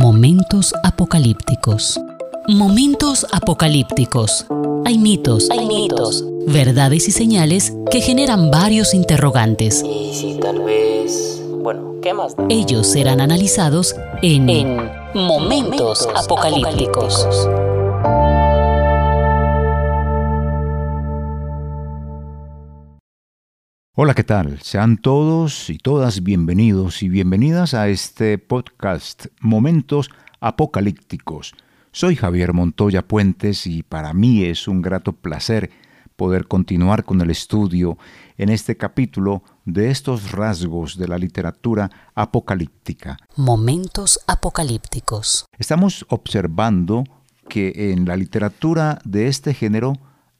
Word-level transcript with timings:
Momentos 0.00 0.72
apocalípticos. 0.84 2.00
Momentos 2.46 3.26
apocalípticos. 3.32 4.46
Hay 4.84 4.96
mitos, 4.96 5.50
hay 5.50 5.66
mitos, 5.66 6.24
verdades 6.46 7.08
y 7.08 7.10
señales 7.10 7.72
que 7.90 8.00
generan 8.00 8.52
varios 8.52 8.94
interrogantes. 8.94 9.82
Y 9.82 10.14
si 10.14 10.34
tal 10.38 10.60
vez... 10.60 11.42
Bueno, 11.50 11.96
¿qué 12.00 12.14
más 12.14 12.36
da? 12.36 12.46
Ellos 12.48 12.86
serán 12.86 13.20
analizados 13.20 13.96
en, 14.22 14.46
Momentos, 15.14 16.08
apocalípticos. 16.14 17.26
Hola, 24.00 24.14
¿qué 24.14 24.22
tal? 24.22 24.60
Sean 24.62 24.96
todos 24.96 25.70
y 25.70 25.76
todas 25.76 26.22
bienvenidos 26.22 27.02
y 27.02 27.08
bienvenidas 27.08 27.74
a 27.74 27.88
este 27.88 28.38
podcast 28.38 29.26
Momentos 29.40 30.08
Apocalípticos. 30.38 31.52
Soy 31.90 32.14
Javier 32.14 32.52
Montoya 32.52 33.08
Puentes 33.08 33.66
y 33.66 33.82
para 33.82 34.14
mí 34.14 34.44
es 34.44 34.68
un 34.68 34.82
grato 34.82 35.14
placer 35.14 35.70
poder 36.14 36.46
continuar 36.46 37.04
con 37.04 37.20
el 37.20 37.30
estudio 37.30 37.98
en 38.36 38.50
este 38.50 38.76
capítulo 38.76 39.42
de 39.64 39.90
estos 39.90 40.30
rasgos 40.30 40.96
de 40.96 41.08
la 41.08 41.18
literatura 41.18 41.90
apocalíptica. 42.14 43.16
Momentos 43.34 44.20
apocalípticos. 44.28 45.44
Estamos 45.58 46.06
observando 46.08 47.02
que 47.48 47.72
en 47.90 48.04
la 48.04 48.16
literatura 48.16 49.00
de 49.04 49.26
este 49.26 49.54
género 49.54 49.94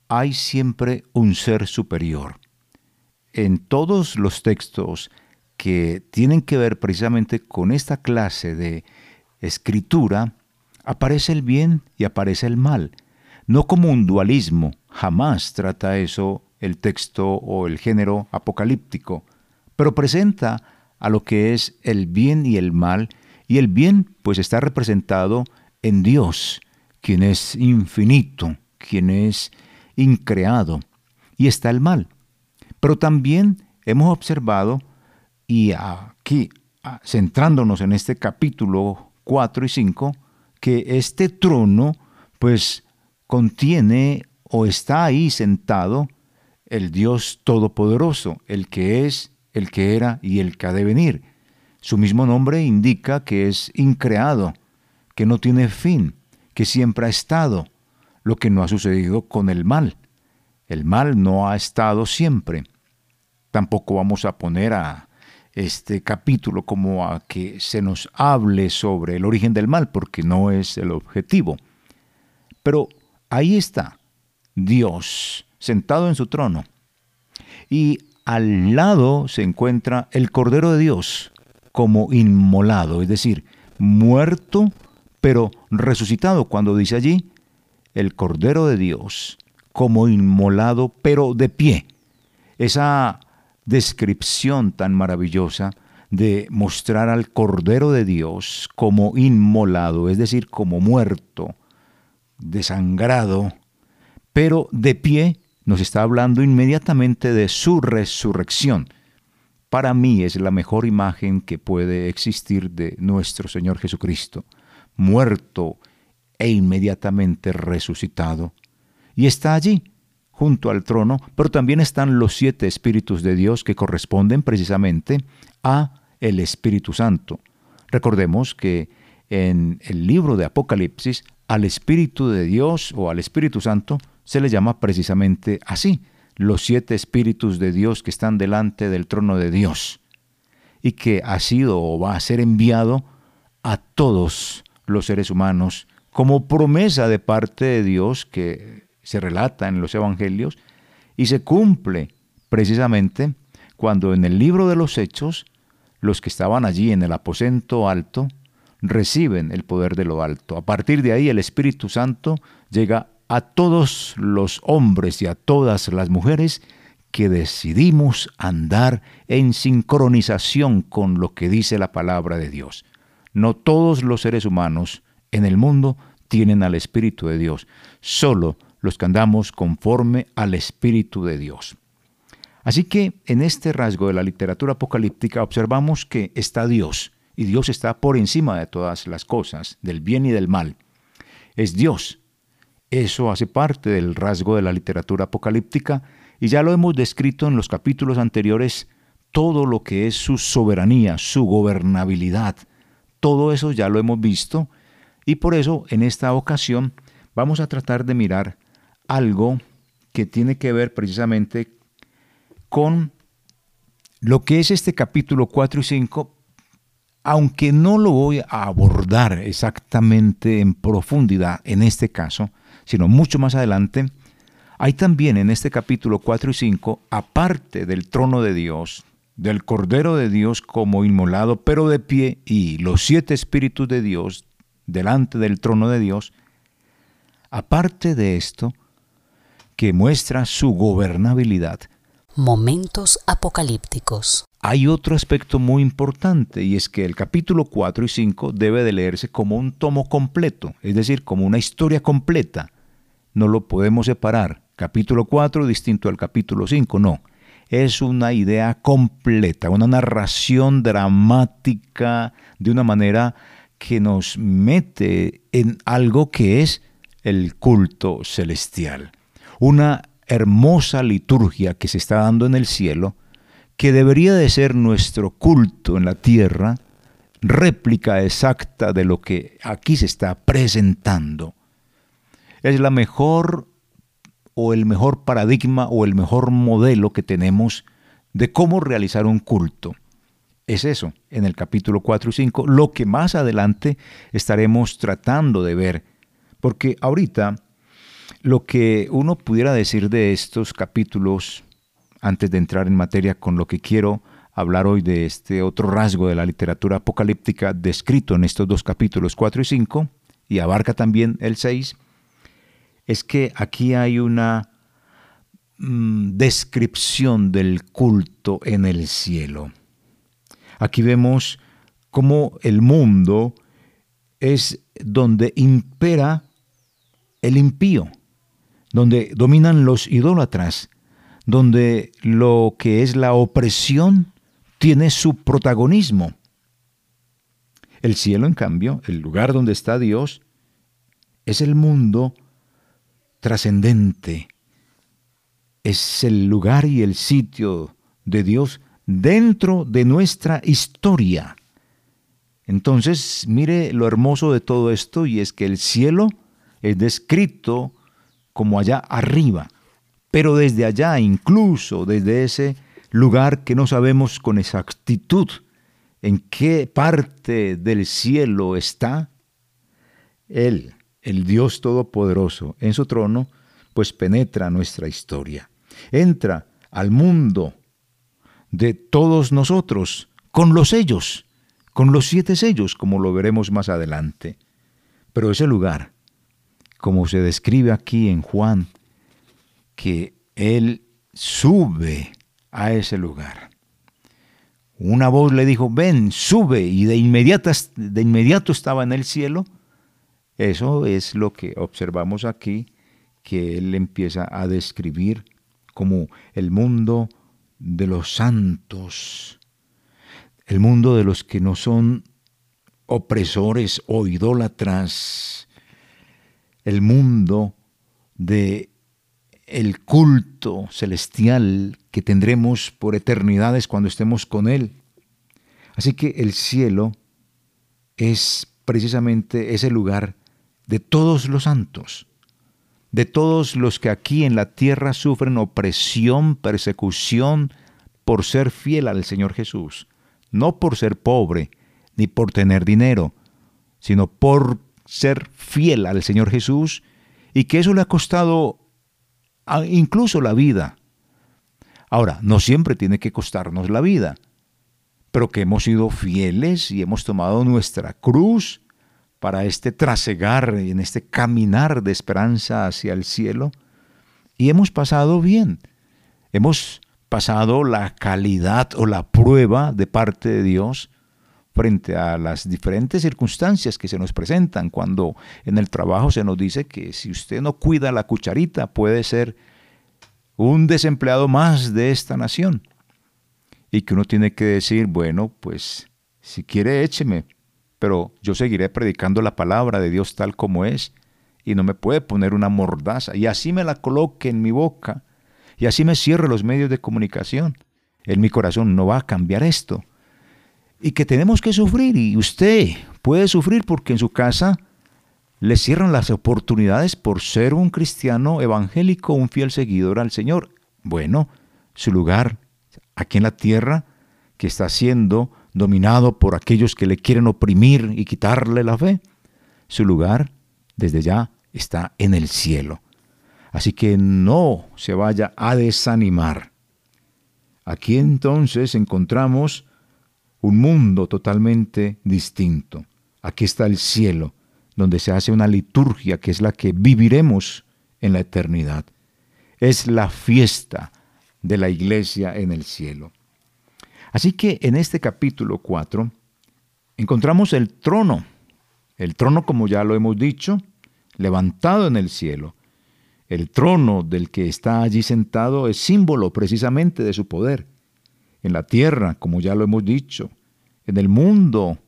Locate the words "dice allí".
86.76-87.30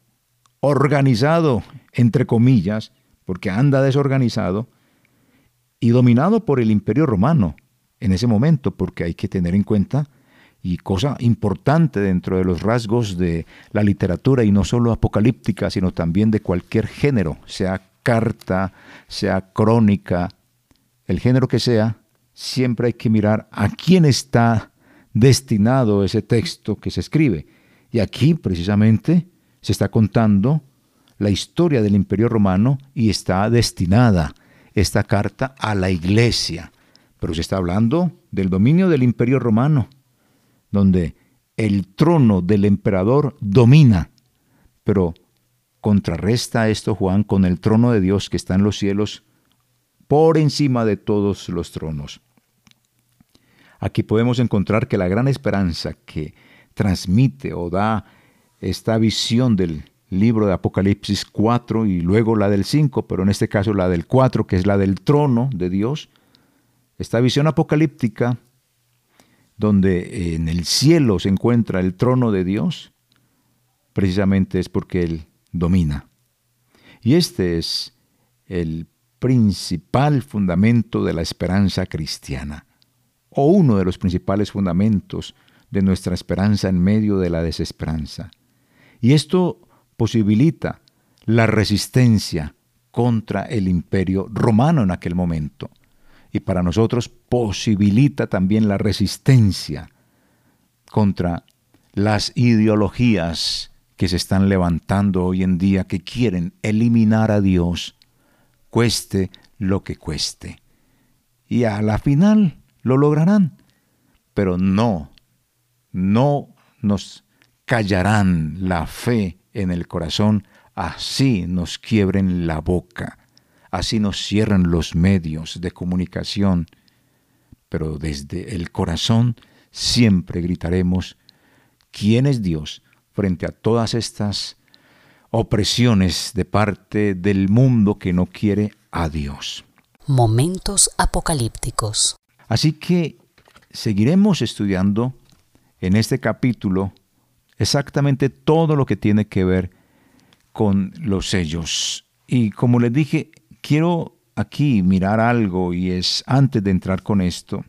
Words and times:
organizado, 0.60 1.62
entre 1.92 2.26
comillas, 2.26 2.92
porque 3.24 3.50
anda 3.50 3.82
desorganizado, 3.82 4.68
y 5.80 5.90
dominado 5.90 6.44
por 6.44 6.60
el 6.60 6.70
imperio 6.70 7.06
romano 7.06 7.56
en 8.00 8.12
ese 8.12 8.26
momento, 8.26 8.72
porque 8.72 9.04
hay 9.04 9.14
que 9.14 9.28
tener 9.28 9.54
en 9.54 9.62
cuenta, 9.62 10.08
y 10.62 10.76
cosa 10.76 11.16
importante 11.20 12.00
dentro 12.00 12.36
de 12.36 12.44
los 12.44 12.62
rasgos 12.62 13.16
de 13.16 13.46
la 13.72 13.82
literatura, 13.82 14.44
y 14.44 14.52
no 14.52 14.64
solo 14.64 14.92
apocalíptica, 14.92 15.70
sino 15.70 15.92
también 15.92 16.30
de 16.30 16.40
cualquier 16.40 16.86
género, 16.86 17.38
sea 17.46 17.82
carta, 18.02 18.72
sea 19.08 19.52
crónica, 19.52 20.28
el 21.06 21.20
género 21.20 21.48
que 21.48 21.58
sea, 21.58 21.96
siempre 22.32 22.88
hay 22.88 22.92
que 22.92 23.10
mirar 23.10 23.48
a 23.50 23.68
quién 23.68 24.04
está 24.04 24.69
destinado 25.12 26.04
ese 26.04 26.22
texto 26.22 26.76
que 26.76 26.90
se 26.90 27.00
escribe. 27.00 27.46
Y 27.90 27.98
aquí 27.98 28.34
precisamente 28.34 29.26
se 29.60 29.72
está 29.72 29.90
contando 29.90 30.62
la 31.18 31.30
historia 31.30 31.82
del 31.82 31.94
imperio 31.94 32.28
romano 32.28 32.78
y 32.94 33.10
está 33.10 33.48
destinada 33.50 34.34
esta 34.74 35.04
carta 35.04 35.54
a 35.58 35.74
la 35.74 35.90
iglesia. 35.90 36.72
Pero 37.18 37.34
se 37.34 37.42
está 37.42 37.56
hablando 37.56 38.12
del 38.30 38.48
dominio 38.48 38.88
del 38.88 39.02
imperio 39.02 39.38
romano, 39.38 39.88
donde 40.70 41.16
el 41.56 41.88
trono 41.88 42.40
del 42.40 42.64
emperador 42.64 43.36
domina. 43.40 44.10
Pero 44.84 45.14
contrarresta 45.80 46.70
esto 46.70 46.94
Juan 46.94 47.22
con 47.22 47.44
el 47.44 47.60
trono 47.60 47.92
de 47.92 48.00
Dios 48.00 48.30
que 48.30 48.36
está 48.36 48.54
en 48.54 48.62
los 48.62 48.78
cielos 48.78 49.24
por 50.08 50.38
encima 50.38 50.84
de 50.84 50.96
todos 50.96 51.48
los 51.50 51.70
tronos. 51.72 52.22
Aquí 53.80 54.02
podemos 54.02 54.38
encontrar 54.38 54.86
que 54.86 54.98
la 54.98 55.08
gran 55.08 55.26
esperanza 55.26 55.94
que 56.04 56.34
transmite 56.74 57.54
o 57.54 57.70
da 57.70 58.04
esta 58.60 58.98
visión 58.98 59.56
del 59.56 59.90
libro 60.10 60.46
de 60.46 60.52
Apocalipsis 60.52 61.24
4 61.24 61.86
y 61.86 62.00
luego 62.00 62.36
la 62.36 62.50
del 62.50 62.64
5, 62.64 63.06
pero 63.06 63.22
en 63.22 63.30
este 63.30 63.48
caso 63.48 63.72
la 63.72 63.88
del 63.88 64.06
4, 64.06 64.46
que 64.46 64.56
es 64.56 64.66
la 64.66 64.76
del 64.76 65.00
trono 65.00 65.48
de 65.54 65.70
Dios, 65.70 66.10
esta 66.98 67.20
visión 67.20 67.46
apocalíptica, 67.46 68.38
donde 69.56 70.34
en 70.34 70.48
el 70.48 70.64
cielo 70.64 71.18
se 71.18 71.30
encuentra 71.30 71.80
el 71.80 71.94
trono 71.94 72.32
de 72.32 72.44
Dios, 72.44 72.92
precisamente 73.94 74.58
es 74.58 74.68
porque 74.68 75.02
Él 75.02 75.26
domina. 75.52 76.08
Y 77.02 77.14
este 77.14 77.56
es 77.56 77.96
el 78.46 78.88
principal 79.18 80.22
fundamento 80.22 81.04
de 81.04 81.12
la 81.12 81.22
esperanza 81.22 81.86
cristiana, 81.86 82.66
o 83.30 83.46
uno 83.46 83.76
de 83.76 83.84
los 83.84 83.98
principales 83.98 84.52
fundamentos 84.52 85.34
de 85.70 85.82
nuestra 85.82 86.14
esperanza 86.14 86.68
en 86.68 86.82
medio 86.82 87.18
de 87.18 87.30
la 87.30 87.42
desesperanza. 87.42 88.30
Y 89.00 89.12
esto 89.12 89.60
posibilita 89.96 90.80
la 91.24 91.46
resistencia 91.46 92.54
contra 92.90 93.44
el 93.44 93.68
imperio 93.68 94.28
romano 94.30 94.82
en 94.82 94.90
aquel 94.90 95.14
momento. 95.14 95.70
Y 96.32 96.40
para 96.40 96.62
nosotros 96.62 97.08
posibilita 97.08 98.26
también 98.26 98.68
la 98.68 98.78
resistencia 98.78 99.90
contra 100.90 101.44
las 101.92 102.32
ideologías 102.34 103.70
que 103.96 104.08
se 104.08 104.16
están 104.16 104.48
levantando 104.48 105.24
hoy 105.24 105.42
en 105.42 105.58
día 105.58 105.84
que 105.84 106.00
quieren 106.00 106.54
eliminar 106.62 107.30
a 107.30 107.40
Dios, 107.40 107.96
cueste 108.70 109.30
lo 109.58 109.84
que 109.84 109.96
cueste. 109.96 110.62
Y 111.46 111.64
a 111.64 111.82
la 111.82 111.98
final 111.98 112.59
lo 112.82 112.96
lograrán, 112.96 113.56
pero 114.34 114.58
no, 114.58 115.10
no 115.92 116.54
nos 116.80 117.24
callarán 117.64 118.56
la 118.60 118.86
fe 118.86 119.38
en 119.52 119.70
el 119.70 119.86
corazón, 119.86 120.46
así 120.74 121.46
nos 121.46 121.78
quiebren 121.78 122.46
la 122.46 122.60
boca, 122.60 123.18
así 123.70 124.00
nos 124.00 124.24
cierran 124.24 124.70
los 124.70 124.94
medios 124.94 125.60
de 125.60 125.70
comunicación, 125.70 126.66
pero 127.68 127.98
desde 127.98 128.54
el 128.54 128.70
corazón 128.72 129.36
siempre 129.70 130.40
gritaremos, 130.40 131.16
¿quién 131.90 132.26
es 132.26 132.42
Dios 132.42 132.82
frente 133.12 133.46
a 133.46 133.50
todas 133.50 133.94
estas 133.94 134.56
opresiones 135.30 136.32
de 136.34 136.44
parte 136.44 137.14
del 137.14 137.48
mundo 137.48 137.98
que 137.98 138.12
no 138.12 138.26
quiere 138.26 138.72
a 138.90 139.08
Dios? 139.08 139.64
Momentos 140.06 140.90
apocalípticos. 140.98 142.16
Así 142.50 142.72
que 142.72 143.16
seguiremos 143.70 144.42
estudiando 144.42 145.14
en 145.80 145.94
este 145.94 146.18
capítulo 146.18 146.92
exactamente 147.58 148.28
todo 148.28 148.74
lo 148.74 148.86
que 148.86 148.96
tiene 148.96 149.28
que 149.28 149.44
ver 149.44 149.70
con 150.50 150.92
los 150.98 151.30
sellos. 151.30 152.06
Y 152.26 152.50
como 152.50 152.80
les 152.80 152.92
dije, 152.92 153.30
quiero 153.60 154.18
aquí 154.34 154.82
mirar 154.82 155.20
algo 155.20 155.72
y 155.72 155.92
es 155.92 156.24
antes 156.26 156.64
de 156.64 156.72
entrar 156.72 157.04
con 157.04 157.20
esto, 157.20 157.64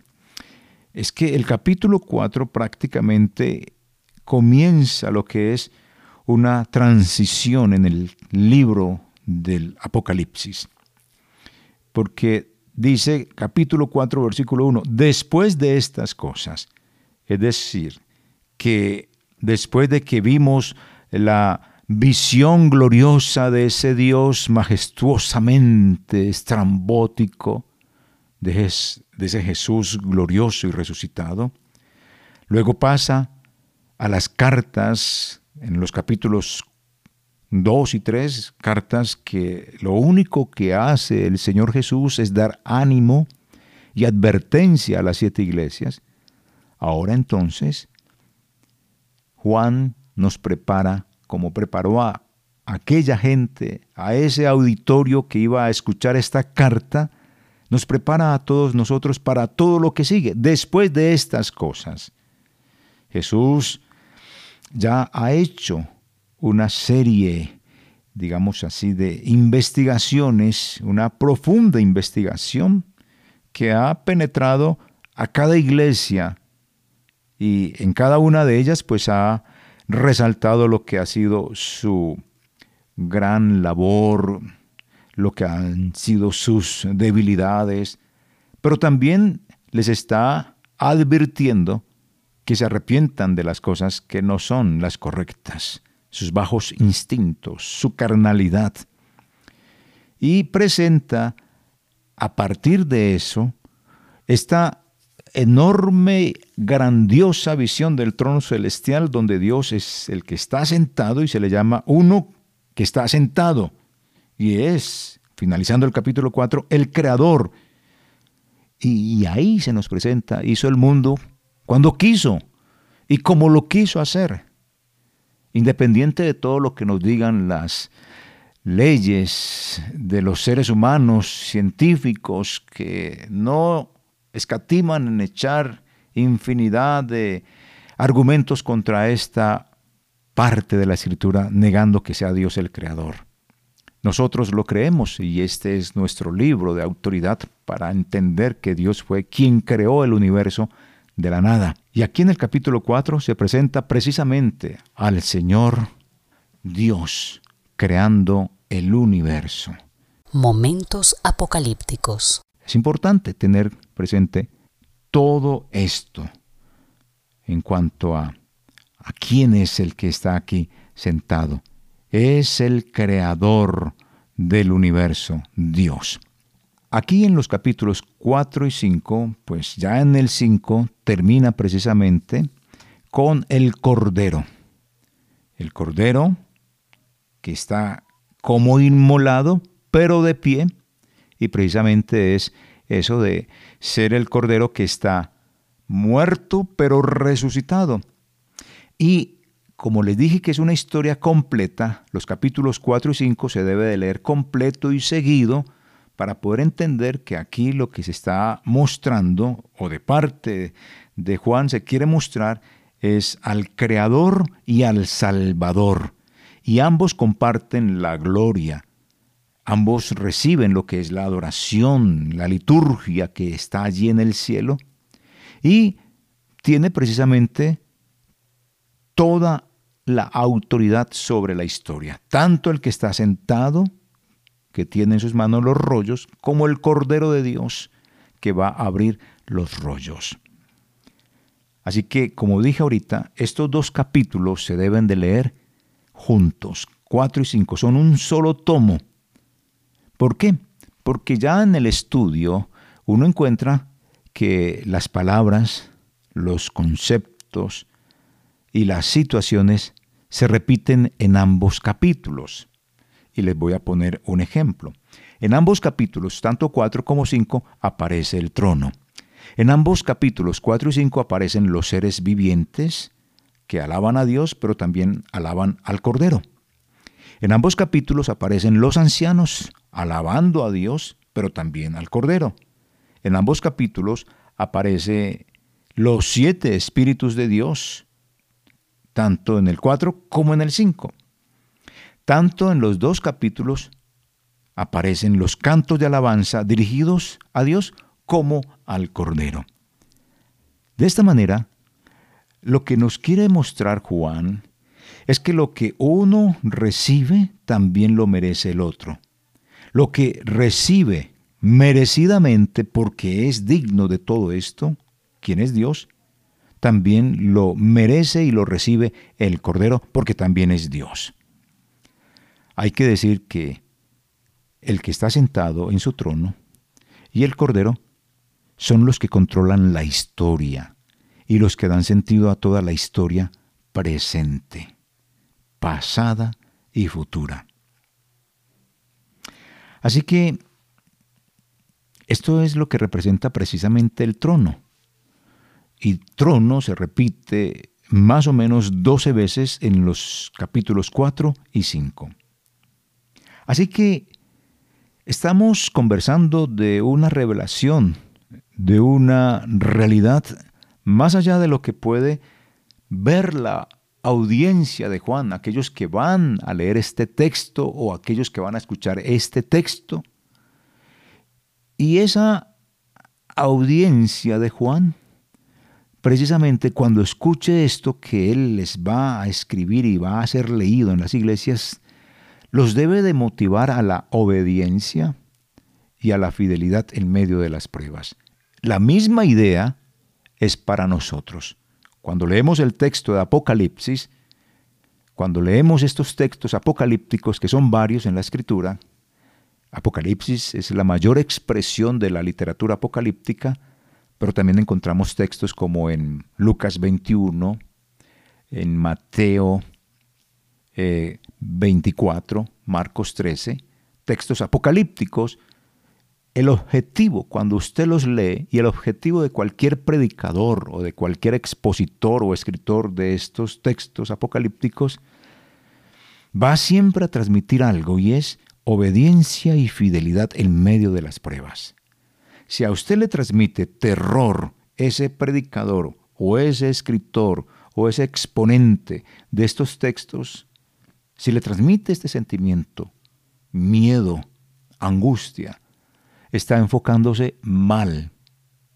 es 0.94 1.12
que 1.12 1.36
el 1.36 1.46
capítulo 1.46 2.00
4 2.00 2.52
prácticamente 2.52 3.74
comienza 4.26 5.12
lo 5.12 5.26
que 5.26 5.54
es 5.54 5.72
una 6.26 6.66
transición 6.66 7.76
en 7.76 7.86
el 7.86 8.16
libro 8.32 9.00
del 9.28 9.78
Apocalipsis. 9.80 10.68
Porque 11.92 12.51
dice 12.82 13.30
capítulo 13.36 13.88
4 13.88 14.24
versículo 14.24 14.66
1, 14.66 14.84
después 14.88 15.58
de 15.58 15.78
estas 15.78 16.16
cosas, 16.16 16.68
es 17.26 17.40
decir, 17.40 18.02
que 18.58 19.10
después 19.40 19.88
de 19.90 20.02
que 20.02 20.22
vimos 20.22 20.76
la 21.12 21.84
visión 21.88 22.70
gloriosa 22.70 23.52
de 23.52 23.66
ese 23.66 23.96
Dios 23.96 24.50
majestuosamente 24.50 26.30
estrambótico, 26.30 27.66
de, 28.40 28.66
ese 28.66 29.44
Jesús 29.44 30.00
glorioso 30.02 30.68
y 30.68 30.72
resucitado, 30.72 31.52
luego 32.48 32.80
pasa 32.80 33.30
a 34.00 34.08
las 34.08 34.28
cartas 34.30 35.44
en 35.60 35.80
los 35.80 35.92
capítulos 35.92 36.64
2 37.52 37.94
y 37.96 38.00
3, 38.00 38.54
cartas 38.62 39.16
que 39.16 39.76
lo 39.82 39.94
único 39.94 40.50
que 40.50 40.74
hace 40.74 41.28
el 41.28 41.38
Señor 41.38 41.72
Jesús 41.74 42.18
es 42.20 42.34
dar 42.34 42.60
ánimo 42.64 43.28
y 43.94 44.06
advertencia 44.06 45.00
a 45.00 45.04
las 45.04 45.18
siete 45.18 45.44
iglesias. 45.44 46.02
Ahora 46.80 47.14
entonces 47.14 47.90
Juan 49.36 49.96
nos 50.16 50.38
prepara 50.38 51.06
como 51.32 51.54
preparó 51.54 52.02
a 52.02 52.24
aquella 52.66 53.18
gente, 53.18 53.88
a 53.96 54.14
ese 54.16 54.48
auditorio 54.48 55.30
que 55.30 55.40
iba 55.40 55.64
a 55.64 55.70
escuchar 55.70 56.18
esta 56.18 56.44
carta, 56.44 57.10
nos 57.70 57.86
prepara 57.86 58.34
a 58.34 58.44
todos 58.44 58.76
nosotros 58.76 59.18
para 59.18 59.48
todo 59.48 59.80
lo 59.80 59.94
que 59.94 60.04
sigue 60.04 60.34
después 60.36 60.92
de 60.92 61.14
estas 61.14 61.50
cosas. 61.50 62.12
Jesús 63.10 63.80
ya 64.74 65.10
ha 65.14 65.32
hecho 65.32 65.88
una 66.42 66.68
serie, 66.68 67.62
digamos 68.14 68.66
así, 68.66 68.94
de 68.94 69.22
investigaciones, 69.24 70.82
una 70.82 71.10
profunda 71.10 71.80
investigación 71.80 72.84
que 73.54 73.72
ha 73.72 74.04
penetrado 74.04 74.78
a 75.16 75.28
cada 75.28 75.58
iglesia 75.58 76.38
y 77.38 77.74
en 77.82 77.94
cada 77.94 78.18
una 78.18 78.44
de 78.44 78.58
ellas 78.58 78.84
pues 78.84 79.08
ha 79.08 79.44
resaltado 79.88 80.68
lo 80.68 80.84
que 80.84 81.00
ha 81.00 81.06
sido 81.06 81.52
su 81.54 82.22
gran 82.96 83.62
labor, 83.62 84.42
lo 85.14 85.32
que 85.32 85.46
han 85.46 85.94
sido 85.96 86.32
sus 86.32 86.88
debilidades, 86.92 88.00
pero 88.62 88.78
también 88.78 89.42
les 89.72 89.88
está 89.88 90.56
advirtiendo 90.78 91.84
que 92.46 92.56
se 92.56 92.66
arrepientan 92.66 93.36
de 93.36 93.44
las 93.44 93.62
cosas 93.62 94.02
que 94.02 94.22
no 94.22 94.40
son 94.40 94.82
las 94.82 94.98
correctas, 94.98 95.84
sus 96.12 96.32
bajos 96.32 96.74
instintos, 96.78 97.64
su 97.64 97.96
carnalidad. 97.96 98.74
Y 100.20 100.44
presenta 100.44 101.36
a 102.16 102.36
partir 102.36 102.86
de 102.86 103.16
eso 103.16 103.54
esta 104.28 104.84
enorme, 105.34 106.34
grandiosa 106.58 107.56
visión 107.56 107.96
del 107.96 108.16
trono 108.16 108.42
celestial 108.42 109.10
donde 109.10 109.40
Dios 109.40 109.72
es 109.72 110.10
el 110.10 110.24
que 110.24 110.36
está 110.36 110.66
sentado 110.66 111.24
y 111.24 111.28
se 111.28 111.40
le 111.40 111.50
llama 111.50 111.84
uno 111.88 112.34
que 112.76 112.84
está 112.84 113.08
sentado. 113.08 113.72
Y 114.38 114.62
es, 114.62 115.20
finalizando 115.36 115.86
el 115.86 115.92
capítulo 115.94 116.32
4, 116.32 116.68
el 116.70 116.92
creador. 116.92 117.52
Y, 118.80 119.26
ahí 119.28 119.60
se 119.60 119.74
nos 119.74 119.88
presenta, 119.88 120.44
hizo 120.44 120.68
el 120.68 120.76
mundo 120.76 121.16
cuando 121.66 121.98
quiso 121.98 122.40
y 123.08 123.18
como 123.18 123.48
lo 123.50 123.68
quiso 123.68 124.00
hacer. 124.00 124.51
Independiente 125.54 126.24
de 126.24 126.34
todo 126.34 126.60
lo 126.60 126.76
que 126.76 126.86
nos 126.86 127.00
digan 127.00 127.48
las 127.48 127.92
leyes 128.64 129.82
de 129.94 130.22
los 130.22 130.44
seres 130.44 130.70
humanos 130.70 131.28
científicos 131.28 132.64
que 132.70 133.26
no 133.30 133.92
escatiman 134.34 135.08
en 135.08 135.22
echar 135.22 135.84
infinidad 136.14 137.04
de 137.04 137.44
argumentos 137.98 138.64
contra 138.64 139.10
esta 139.10 139.72
parte 140.34 140.78
de 140.78 140.86
la 140.86 140.94
escritura, 140.94 141.50
negando 141.52 142.04
que 142.04 142.14
sea 142.14 142.34
Dios 142.34 142.58
el 142.58 142.72
creador. 142.72 143.28
Nosotros 144.04 144.52
lo 144.54 144.64
creemos 144.64 145.20
y 145.20 145.42
este 145.42 145.78
es 145.78 145.96
nuestro 145.96 146.32
libro 146.32 146.74
de 146.74 146.82
autoridad 146.82 147.40
para 147.66 147.92
entender 147.92 148.58
que 148.60 148.74
Dios 148.74 149.04
fue 149.04 149.26
quien 149.26 149.62
creó 149.62 150.04
el 150.04 150.14
universo 150.14 150.70
de 151.16 151.30
la 151.30 151.42
nada. 151.42 151.76
Y 151.94 152.04
aquí 152.04 152.22
en 152.22 152.30
el 152.30 152.38
capítulo 152.38 152.82
4 152.82 153.20
se 153.20 153.36
presenta 153.36 153.88
precisamente 153.88 154.78
al 154.96 155.22
Señor 155.22 155.90
Dios 156.64 157.42
creando 157.76 158.52
el 158.70 158.94
universo. 158.94 159.74
Momentos 160.32 161.16
apocalípticos. 161.24 162.42
Es 162.66 162.76
importante 162.76 163.34
tener 163.34 163.72
presente 163.94 164.50
todo 165.10 165.68
esto 165.72 166.30
en 167.46 167.62
cuanto 167.62 168.16
a, 168.16 168.34
a 168.98 169.14
quién 169.14 169.54
es 169.56 169.80
el 169.80 169.96
que 169.96 170.08
está 170.08 170.36
aquí 170.36 170.70
sentado 170.94 171.62
es 172.12 172.60
el 172.60 172.92
creador 172.92 173.94
del 174.36 174.72
universo, 174.72 175.42
Dios. 175.56 176.20
Aquí 176.94 177.24
en 177.24 177.36
los 177.36 177.48
capítulos 177.48 178.04
4 178.18 178.68
y 178.68 178.72
5, 178.72 179.36
pues 179.46 179.78
ya 179.78 180.02
en 180.02 180.18
el 180.18 180.28
5 180.28 180.90
termina 181.06 181.54
precisamente 181.54 182.50
con 183.12 183.46
el 183.48 183.78
Cordero. 183.78 184.44
El 185.56 185.72
Cordero 185.72 186.36
que 187.40 187.54
está 187.54 188.04
como 188.42 188.82
inmolado, 188.82 189.62
pero 189.90 190.22
de 190.22 190.36
pie, 190.36 190.68
y 191.40 191.48
precisamente 191.48 192.36
es 192.36 192.52
eso 192.90 193.22
de 193.22 193.48
ser 193.80 194.14
el 194.14 194.28
Cordero 194.28 194.74
que 194.74 194.84
está 194.84 195.32
muerto, 195.88 196.66
pero 196.76 197.02
resucitado. 197.02 198.02
Y 198.98 199.40
como 199.78 200.04
les 200.04 200.18
dije 200.18 200.42
que 200.42 200.52
es 200.52 200.60
una 200.60 200.74
historia 200.74 201.22
completa, 201.22 202.04
los 202.12 202.26
capítulos 202.26 202.82
4 202.82 203.12
y 203.12 203.16
5 203.16 203.48
se 203.48 203.64
debe 203.64 203.86
de 203.86 203.96
leer 203.96 204.22
completo 204.22 204.92
y 204.92 205.00
seguido 205.00 205.64
para 206.22 206.40
poder 206.40 206.60
entender 206.60 207.24
que 207.24 207.36
aquí 207.36 207.72
lo 207.72 207.90
que 207.90 208.04
se 208.04 208.12
está 208.12 208.62
mostrando, 208.64 209.72
o 209.76 209.90
de 209.90 210.00
parte 210.00 210.76
de 211.16 211.38
Juan 211.38 211.68
se 211.68 211.84
quiere 211.84 212.06
mostrar, 212.06 212.62
es 213.00 213.40
al 213.42 213.72
Creador 213.72 214.44
y 214.64 214.84
al 214.84 215.08
Salvador. 215.08 216.14
Y 216.62 216.78
ambos 216.78 217.16
comparten 217.16 218.04
la 218.04 218.18
gloria. 218.18 218.86
Ambos 219.66 220.12
reciben 220.12 220.76
lo 220.76 220.86
que 220.86 221.00
es 221.00 221.12
la 221.12 221.24
adoración, 221.24 222.38
la 222.38 222.48
liturgia 222.48 223.34
que 223.34 223.56
está 223.56 223.84
allí 223.84 224.10
en 224.10 224.20
el 224.20 224.36
cielo. 224.36 224.78
Y 225.64 225.98
tiene 226.62 226.92
precisamente 226.92 227.82
toda 229.16 229.64
la 230.06 230.26
autoridad 230.26 231.08
sobre 231.10 231.56
la 231.56 231.64
historia, 231.64 232.22
tanto 232.28 232.70
el 232.70 232.80
que 232.80 232.90
está 232.90 233.12
sentado, 233.12 233.86
que 234.72 234.86
tiene 234.86 235.16
en 235.16 235.20
sus 235.20 235.34
manos 235.34 235.64
los 235.64 235.78
rollos, 235.78 236.28
como 236.42 236.68
el 236.68 236.80
Cordero 236.82 237.32
de 237.32 237.44
Dios, 237.44 237.92
que 238.40 238.52
va 238.52 238.70
a 238.70 238.86
abrir 238.86 239.20
los 239.46 239.80
rollos. 239.80 240.38
Así 241.84 242.04
que, 242.04 242.34
como 242.34 242.62
dije 242.62 242.84
ahorita, 242.84 243.32
estos 243.36 243.70
dos 243.70 243.92
capítulos 243.92 244.66
se 244.66 244.78
deben 244.78 245.08
de 245.08 245.16
leer 245.16 245.54
juntos, 246.12 246.88
cuatro 247.04 247.42
y 247.42 247.46
cinco, 247.46 247.78
son 247.78 247.96
un 247.96 248.18
solo 248.18 248.56
tomo. 248.56 248.98
¿Por 250.18 250.38
qué? 250.38 250.56
Porque 251.04 251.38
ya 251.38 251.64
en 251.64 251.76
el 251.76 251.88
estudio 251.88 252.70
uno 253.06 253.26
encuentra 253.26 253.88
que 254.34 254.84
las 254.86 255.10
palabras, 255.10 255.90
los 256.34 256.70
conceptos, 256.70 257.88
y 258.74 258.86
las 258.86 259.06
situaciones 259.06 259.94
se 260.30 260.48
repiten 260.48 261.14
en 261.20 261.36
ambos 261.36 261.80
capítulos. 261.80 262.70
Les 263.42 263.56
voy 263.56 263.74
a 263.74 263.80
poner 263.80 264.22
un 264.26 264.42
ejemplo. 264.42 264.94
En 265.40 265.54
ambos 265.54 265.82
capítulos, 265.82 266.42
tanto 266.42 266.70
4 266.70 267.04
como 267.04 267.26
5, 267.26 267.64
aparece 267.80 268.38
el 268.38 268.52
trono. 268.52 268.92
En 269.58 269.70
ambos 269.70 270.04
capítulos 270.04 270.62
4 270.62 270.90
y 270.90 270.94
5 270.94 271.20
aparecen 271.20 271.72
los 271.72 271.88
seres 271.90 272.24
vivientes 272.24 273.12
que 273.68 273.82
alaban 273.82 274.18
a 274.18 274.26
Dios, 274.26 274.54
pero 274.56 274.76
también 274.76 275.24
alaban 275.32 275.80
al 275.84 276.02
Cordero. 276.02 276.42
En 277.40 277.52
ambos 277.52 277.76
capítulos 277.76 278.30
aparecen 278.30 278.80
los 278.80 278.98
ancianos 278.98 279.72
alabando 279.92 280.64
a 280.64 280.72
Dios, 280.72 281.18
pero 281.34 281.50
también 281.50 281.96
al 281.96 282.10
Cordero. 282.10 282.56
En 283.24 283.36
ambos 283.36 283.62
capítulos 283.62 284.28
aparece 284.58 285.48
los 285.96 286.32
siete 286.32 286.76
espíritus 286.76 287.36
de 287.36 287.48
Dios, 287.48 288.06
tanto 289.14 289.58
en 289.58 289.68
el 289.68 289.80
4 289.80 290.28
como 290.30 290.54
en 290.54 290.62
el 290.62 290.72
5. 290.72 291.14
Tanto 292.32 292.72
en 292.72 292.80
los 292.80 292.98
dos 292.98 293.20
capítulos 293.20 293.92
aparecen 294.74 295.38
los 295.38 295.58
cantos 295.58 296.00
de 296.00 296.06
alabanza 296.06 296.64
dirigidos 296.64 297.40
a 297.52 297.66
Dios 297.66 297.94
como 298.26 298.62
al 298.86 299.12
Cordero. 299.12 299.66
De 300.96 301.08
esta 301.08 301.24
manera, 301.24 301.68
lo 302.62 302.86
que 302.86 302.96
nos 302.96 303.20
quiere 303.20 303.50
mostrar 303.50 304.02
Juan 304.02 304.64
es 305.28 305.42
que 305.42 305.52
lo 305.52 305.74
que 305.74 305.94
uno 305.98 306.56
recibe 306.64 307.52
también 307.66 308.16
lo 308.16 308.28
merece 308.28 308.72
el 308.72 308.80
otro. 308.80 309.20
Lo 309.92 310.14
que 310.14 310.40
recibe 310.46 311.34
merecidamente 311.60 312.86
porque 312.86 313.50
es 313.50 313.66
digno 313.66 314.08
de 314.08 314.20
todo 314.20 314.54
esto, 314.54 314.96
¿quién 315.42 315.60
es 315.60 315.74
Dios? 315.74 316.08
también 316.80 317.54
lo 317.54 317.76
merece 317.76 318.46
y 318.46 318.52
lo 318.52 318.64
recibe 318.64 319.12
el 319.38 319.62
Cordero 319.62 320.02
porque 320.14 320.34
también 320.34 320.72
es 320.72 320.90
Dios. 320.90 321.36
Hay 322.76 322.92
que 322.92 323.06
decir 323.06 323.48
que 323.48 323.84
el 324.82 325.02
que 325.02 325.12
está 325.12 325.30
sentado 325.30 325.92
en 325.92 326.00
su 326.00 326.14
trono 326.14 326.56
y 327.32 327.44
el 327.44 327.56
Cordero 327.56 328.00
son 328.78 329.06
los 329.06 329.20
que 329.20 329.30
controlan 329.30 329.94
la 329.94 330.04
historia 330.04 330.96
y 331.46 331.60
los 331.60 331.76
que 331.76 331.88
dan 331.88 332.04
sentido 332.04 332.50
a 332.50 332.56
toda 332.56 332.82
la 332.82 332.92
historia 332.92 333.52
presente, 333.92 334.96
pasada 335.80 336.52
y 336.92 337.08
futura. 337.08 337.68
Así 340.02 340.24
que 340.24 340.58
esto 342.28 342.64
es 342.64 342.76
lo 342.76 342.90
que 342.90 342.98
representa 342.98 343.52
precisamente 343.52 344.24
el 344.24 344.38
trono 344.38 344.82
y 346.02 346.16
trono 346.16 346.82
se 346.82 346.96
repite 346.96 347.94
más 348.10 348.48
o 348.48 348.54
menos 348.54 349.04
12 349.04 349.32
veces 349.32 349.78
en 349.82 350.04
los 350.04 350.52
capítulos 350.58 351.12
4 351.12 351.54
y 351.72 351.84
5. 351.84 352.30
Así 353.72 353.88
que 353.88 354.28
estamos 355.26 355.90
conversando 355.90 356.68
de 356.68 357.02
una 357.02 357.30
revelación, 357.30 358.18
de 358.76 359.00
una 359.00 359.64
realidad 359.66 360.44
más 361.06 361.36
allá 361.36 361.58
de 361.58 361.70
lo 361.70 361.82
que 361.82 361.94
puede 361.94 362.42
ver 363.08 363.54
la 363.54 363.88
audiencia 364.24 365.08
de 365.08 365.20
Juan, 365.20 365.54
aquellos 365.54 365.90
que 365.90 366.08
van 366.08 366.58
a 366.64 366.74
leer 366.74 366.98
este 366.98 367.28
texto 367.28 367.88
o 367.88 368.14
aquellos 368.14 368.52
que 368.52 368.60
van 368.60 368.76
a 368.76 368.78
escuchar 368.78 369.20
este 369.20 369.64
texto. 369.64 370.22
Y 371.96 372.18
esa 372.18 372.76
audiencia 373.56 374.60
de 374.60 374.70
Juan 374.70 375.16
precisamente 376.20 376.92
cuando 376.92 377.22
escuche 377.22 377.86
esto 377.86 378.20
que 378.20 378.52
Él 378.52 378.76
les 378.76 379.00
va 379.00 379.42
a 379.42 379.48
escribir 379.48 380.06
y 380.06 380.18
va 380.18 380.42
a 380.42 380.48
ser 380.48 380.70
leído 380.70 381.14
en 381.14 381.22
las 381.22 381.34
iglesias, 381.34 382.01
los 382.72 382.94
debe 382.96 383.22
de 383.22 383.34
motivar 383.34 383.92
a 383.92 384.02
la 384.02 384.28
obediencia 384.32 385.36
y 386.18 386.32
a 386.32 386.38
la 386.38 386.52
fidelidad 386.52 387.08
en 387.12 387.32
medio 387.32 387.60
de 387.60 387.70
las 387.70 387.88
pruebas. 387.88 388.36
La 388.82 389.00
misma 389.00 389.46
idea 389.46 389.98
es 390.58 390.78
para 390.78 391.08
nosotros. 391.08 391.78
Cuando 392.22 392.48
leemos 392.48 392.80
el 392.80 392.94
texto 392.94 393.34
de 393.34 393.42
Apocalipsis, 393.42 394.30
cuando 395.36 395.62
leemos 395.62 396.04
estos 396.04 396.36
textos 396.36 396.74
apocalípticos, 396.74 397.60
que 397.60 397.68
son 397.68 397.92
varios 397.92 398.26
en 398.26 398.36
la 398.36 398.42
escritura, 398.42 399.00
Apocalipsis 399.92 400.76
es 400.76 400.92
la 400.92 401.04
mayor 401.04 401.38
expresión 401.38 402.18
de 402.18 402.30
la 402.30 402.42
literatura 402.44 402.94
apocalíptica, 402.96 403.78
pero 404.38 404.54
también 404.54 404.80
encontramos 404.80 405.36
textos 405.36 405.74
como 405.74 406.10
en 406.10 406.46
Lucas 406.56 407.00
21, 407.00 407.78
en 408.72 408.98
Mateo 408.98 409.84
24, 411.62 412.62
eh, 412.62 412.72
Marcos 412.86 413.34
13, 413.34 413.78
textos 414.26 414.62
apocalípticos 414.62 415.58
el 416.54 416.68
objetivo 416.68 417.46
cuando 417.46 417.78
usted 417.78 418.08
los 418.08 418.28
lee 418.28 418.68
y 418.70 418.80
el 418.80 418.86
objetivo 418.86 419.42
de 419.42 419.52
cualquier 419.52 420.04
predicador 420.04 420.90
o 420.92 421.02
de 421.02 421.14
cualquier 421.14 421.54
expositor 421.54 422.44
o 422.44 422.54
escritor 422.54 423.14
de 423.14 423.34
estos 423.34 423.82
textos 423.82 424.32
apocalípticos 424.32 425.22
va 426.54 426.76
siempre 426.76 427.24
a 427.24 427.30
transmitir 427.30 427.84
algo 427.84 428.20
y 428.20 428.34
es 428.34 428.60
obediencia 428.84 429.78
y 429.78 429.88
fidelidad 429.88 430.50
en 430.56 430.84
medio 430.84 431.12
de 431.12 431.22
las 431.22 431.40
pruebas. 431.40 431.96
Si 432.68 432.84
a 432.84 432.92
usted 432.92 433.18
le 433.18 433.30
transmite 433.30 433.86
terror 433.86 434.74
ese 434.98 435.30
predicador 435.30 436.18
o 436.36 436.58
ese 436.58 436.90
escritor 436.90 437.66
o 437.96 438.10
ese 438.10 438.24
exponente 438.24 439.24
de 439.52 439.64
estos 439.64 440.00
textos, 440.00 440.68
si 441.42 441.52
le 441.52 441.60
transmite 441.60 442.12
este 442.12 442.28
sentimiento, 442.28 443.12
miedo, 443.72 444.42
angustia, 445.00 445.82
está 446.52 446.78
enfocándose 446.78 447.56
mal. 447.64 448.30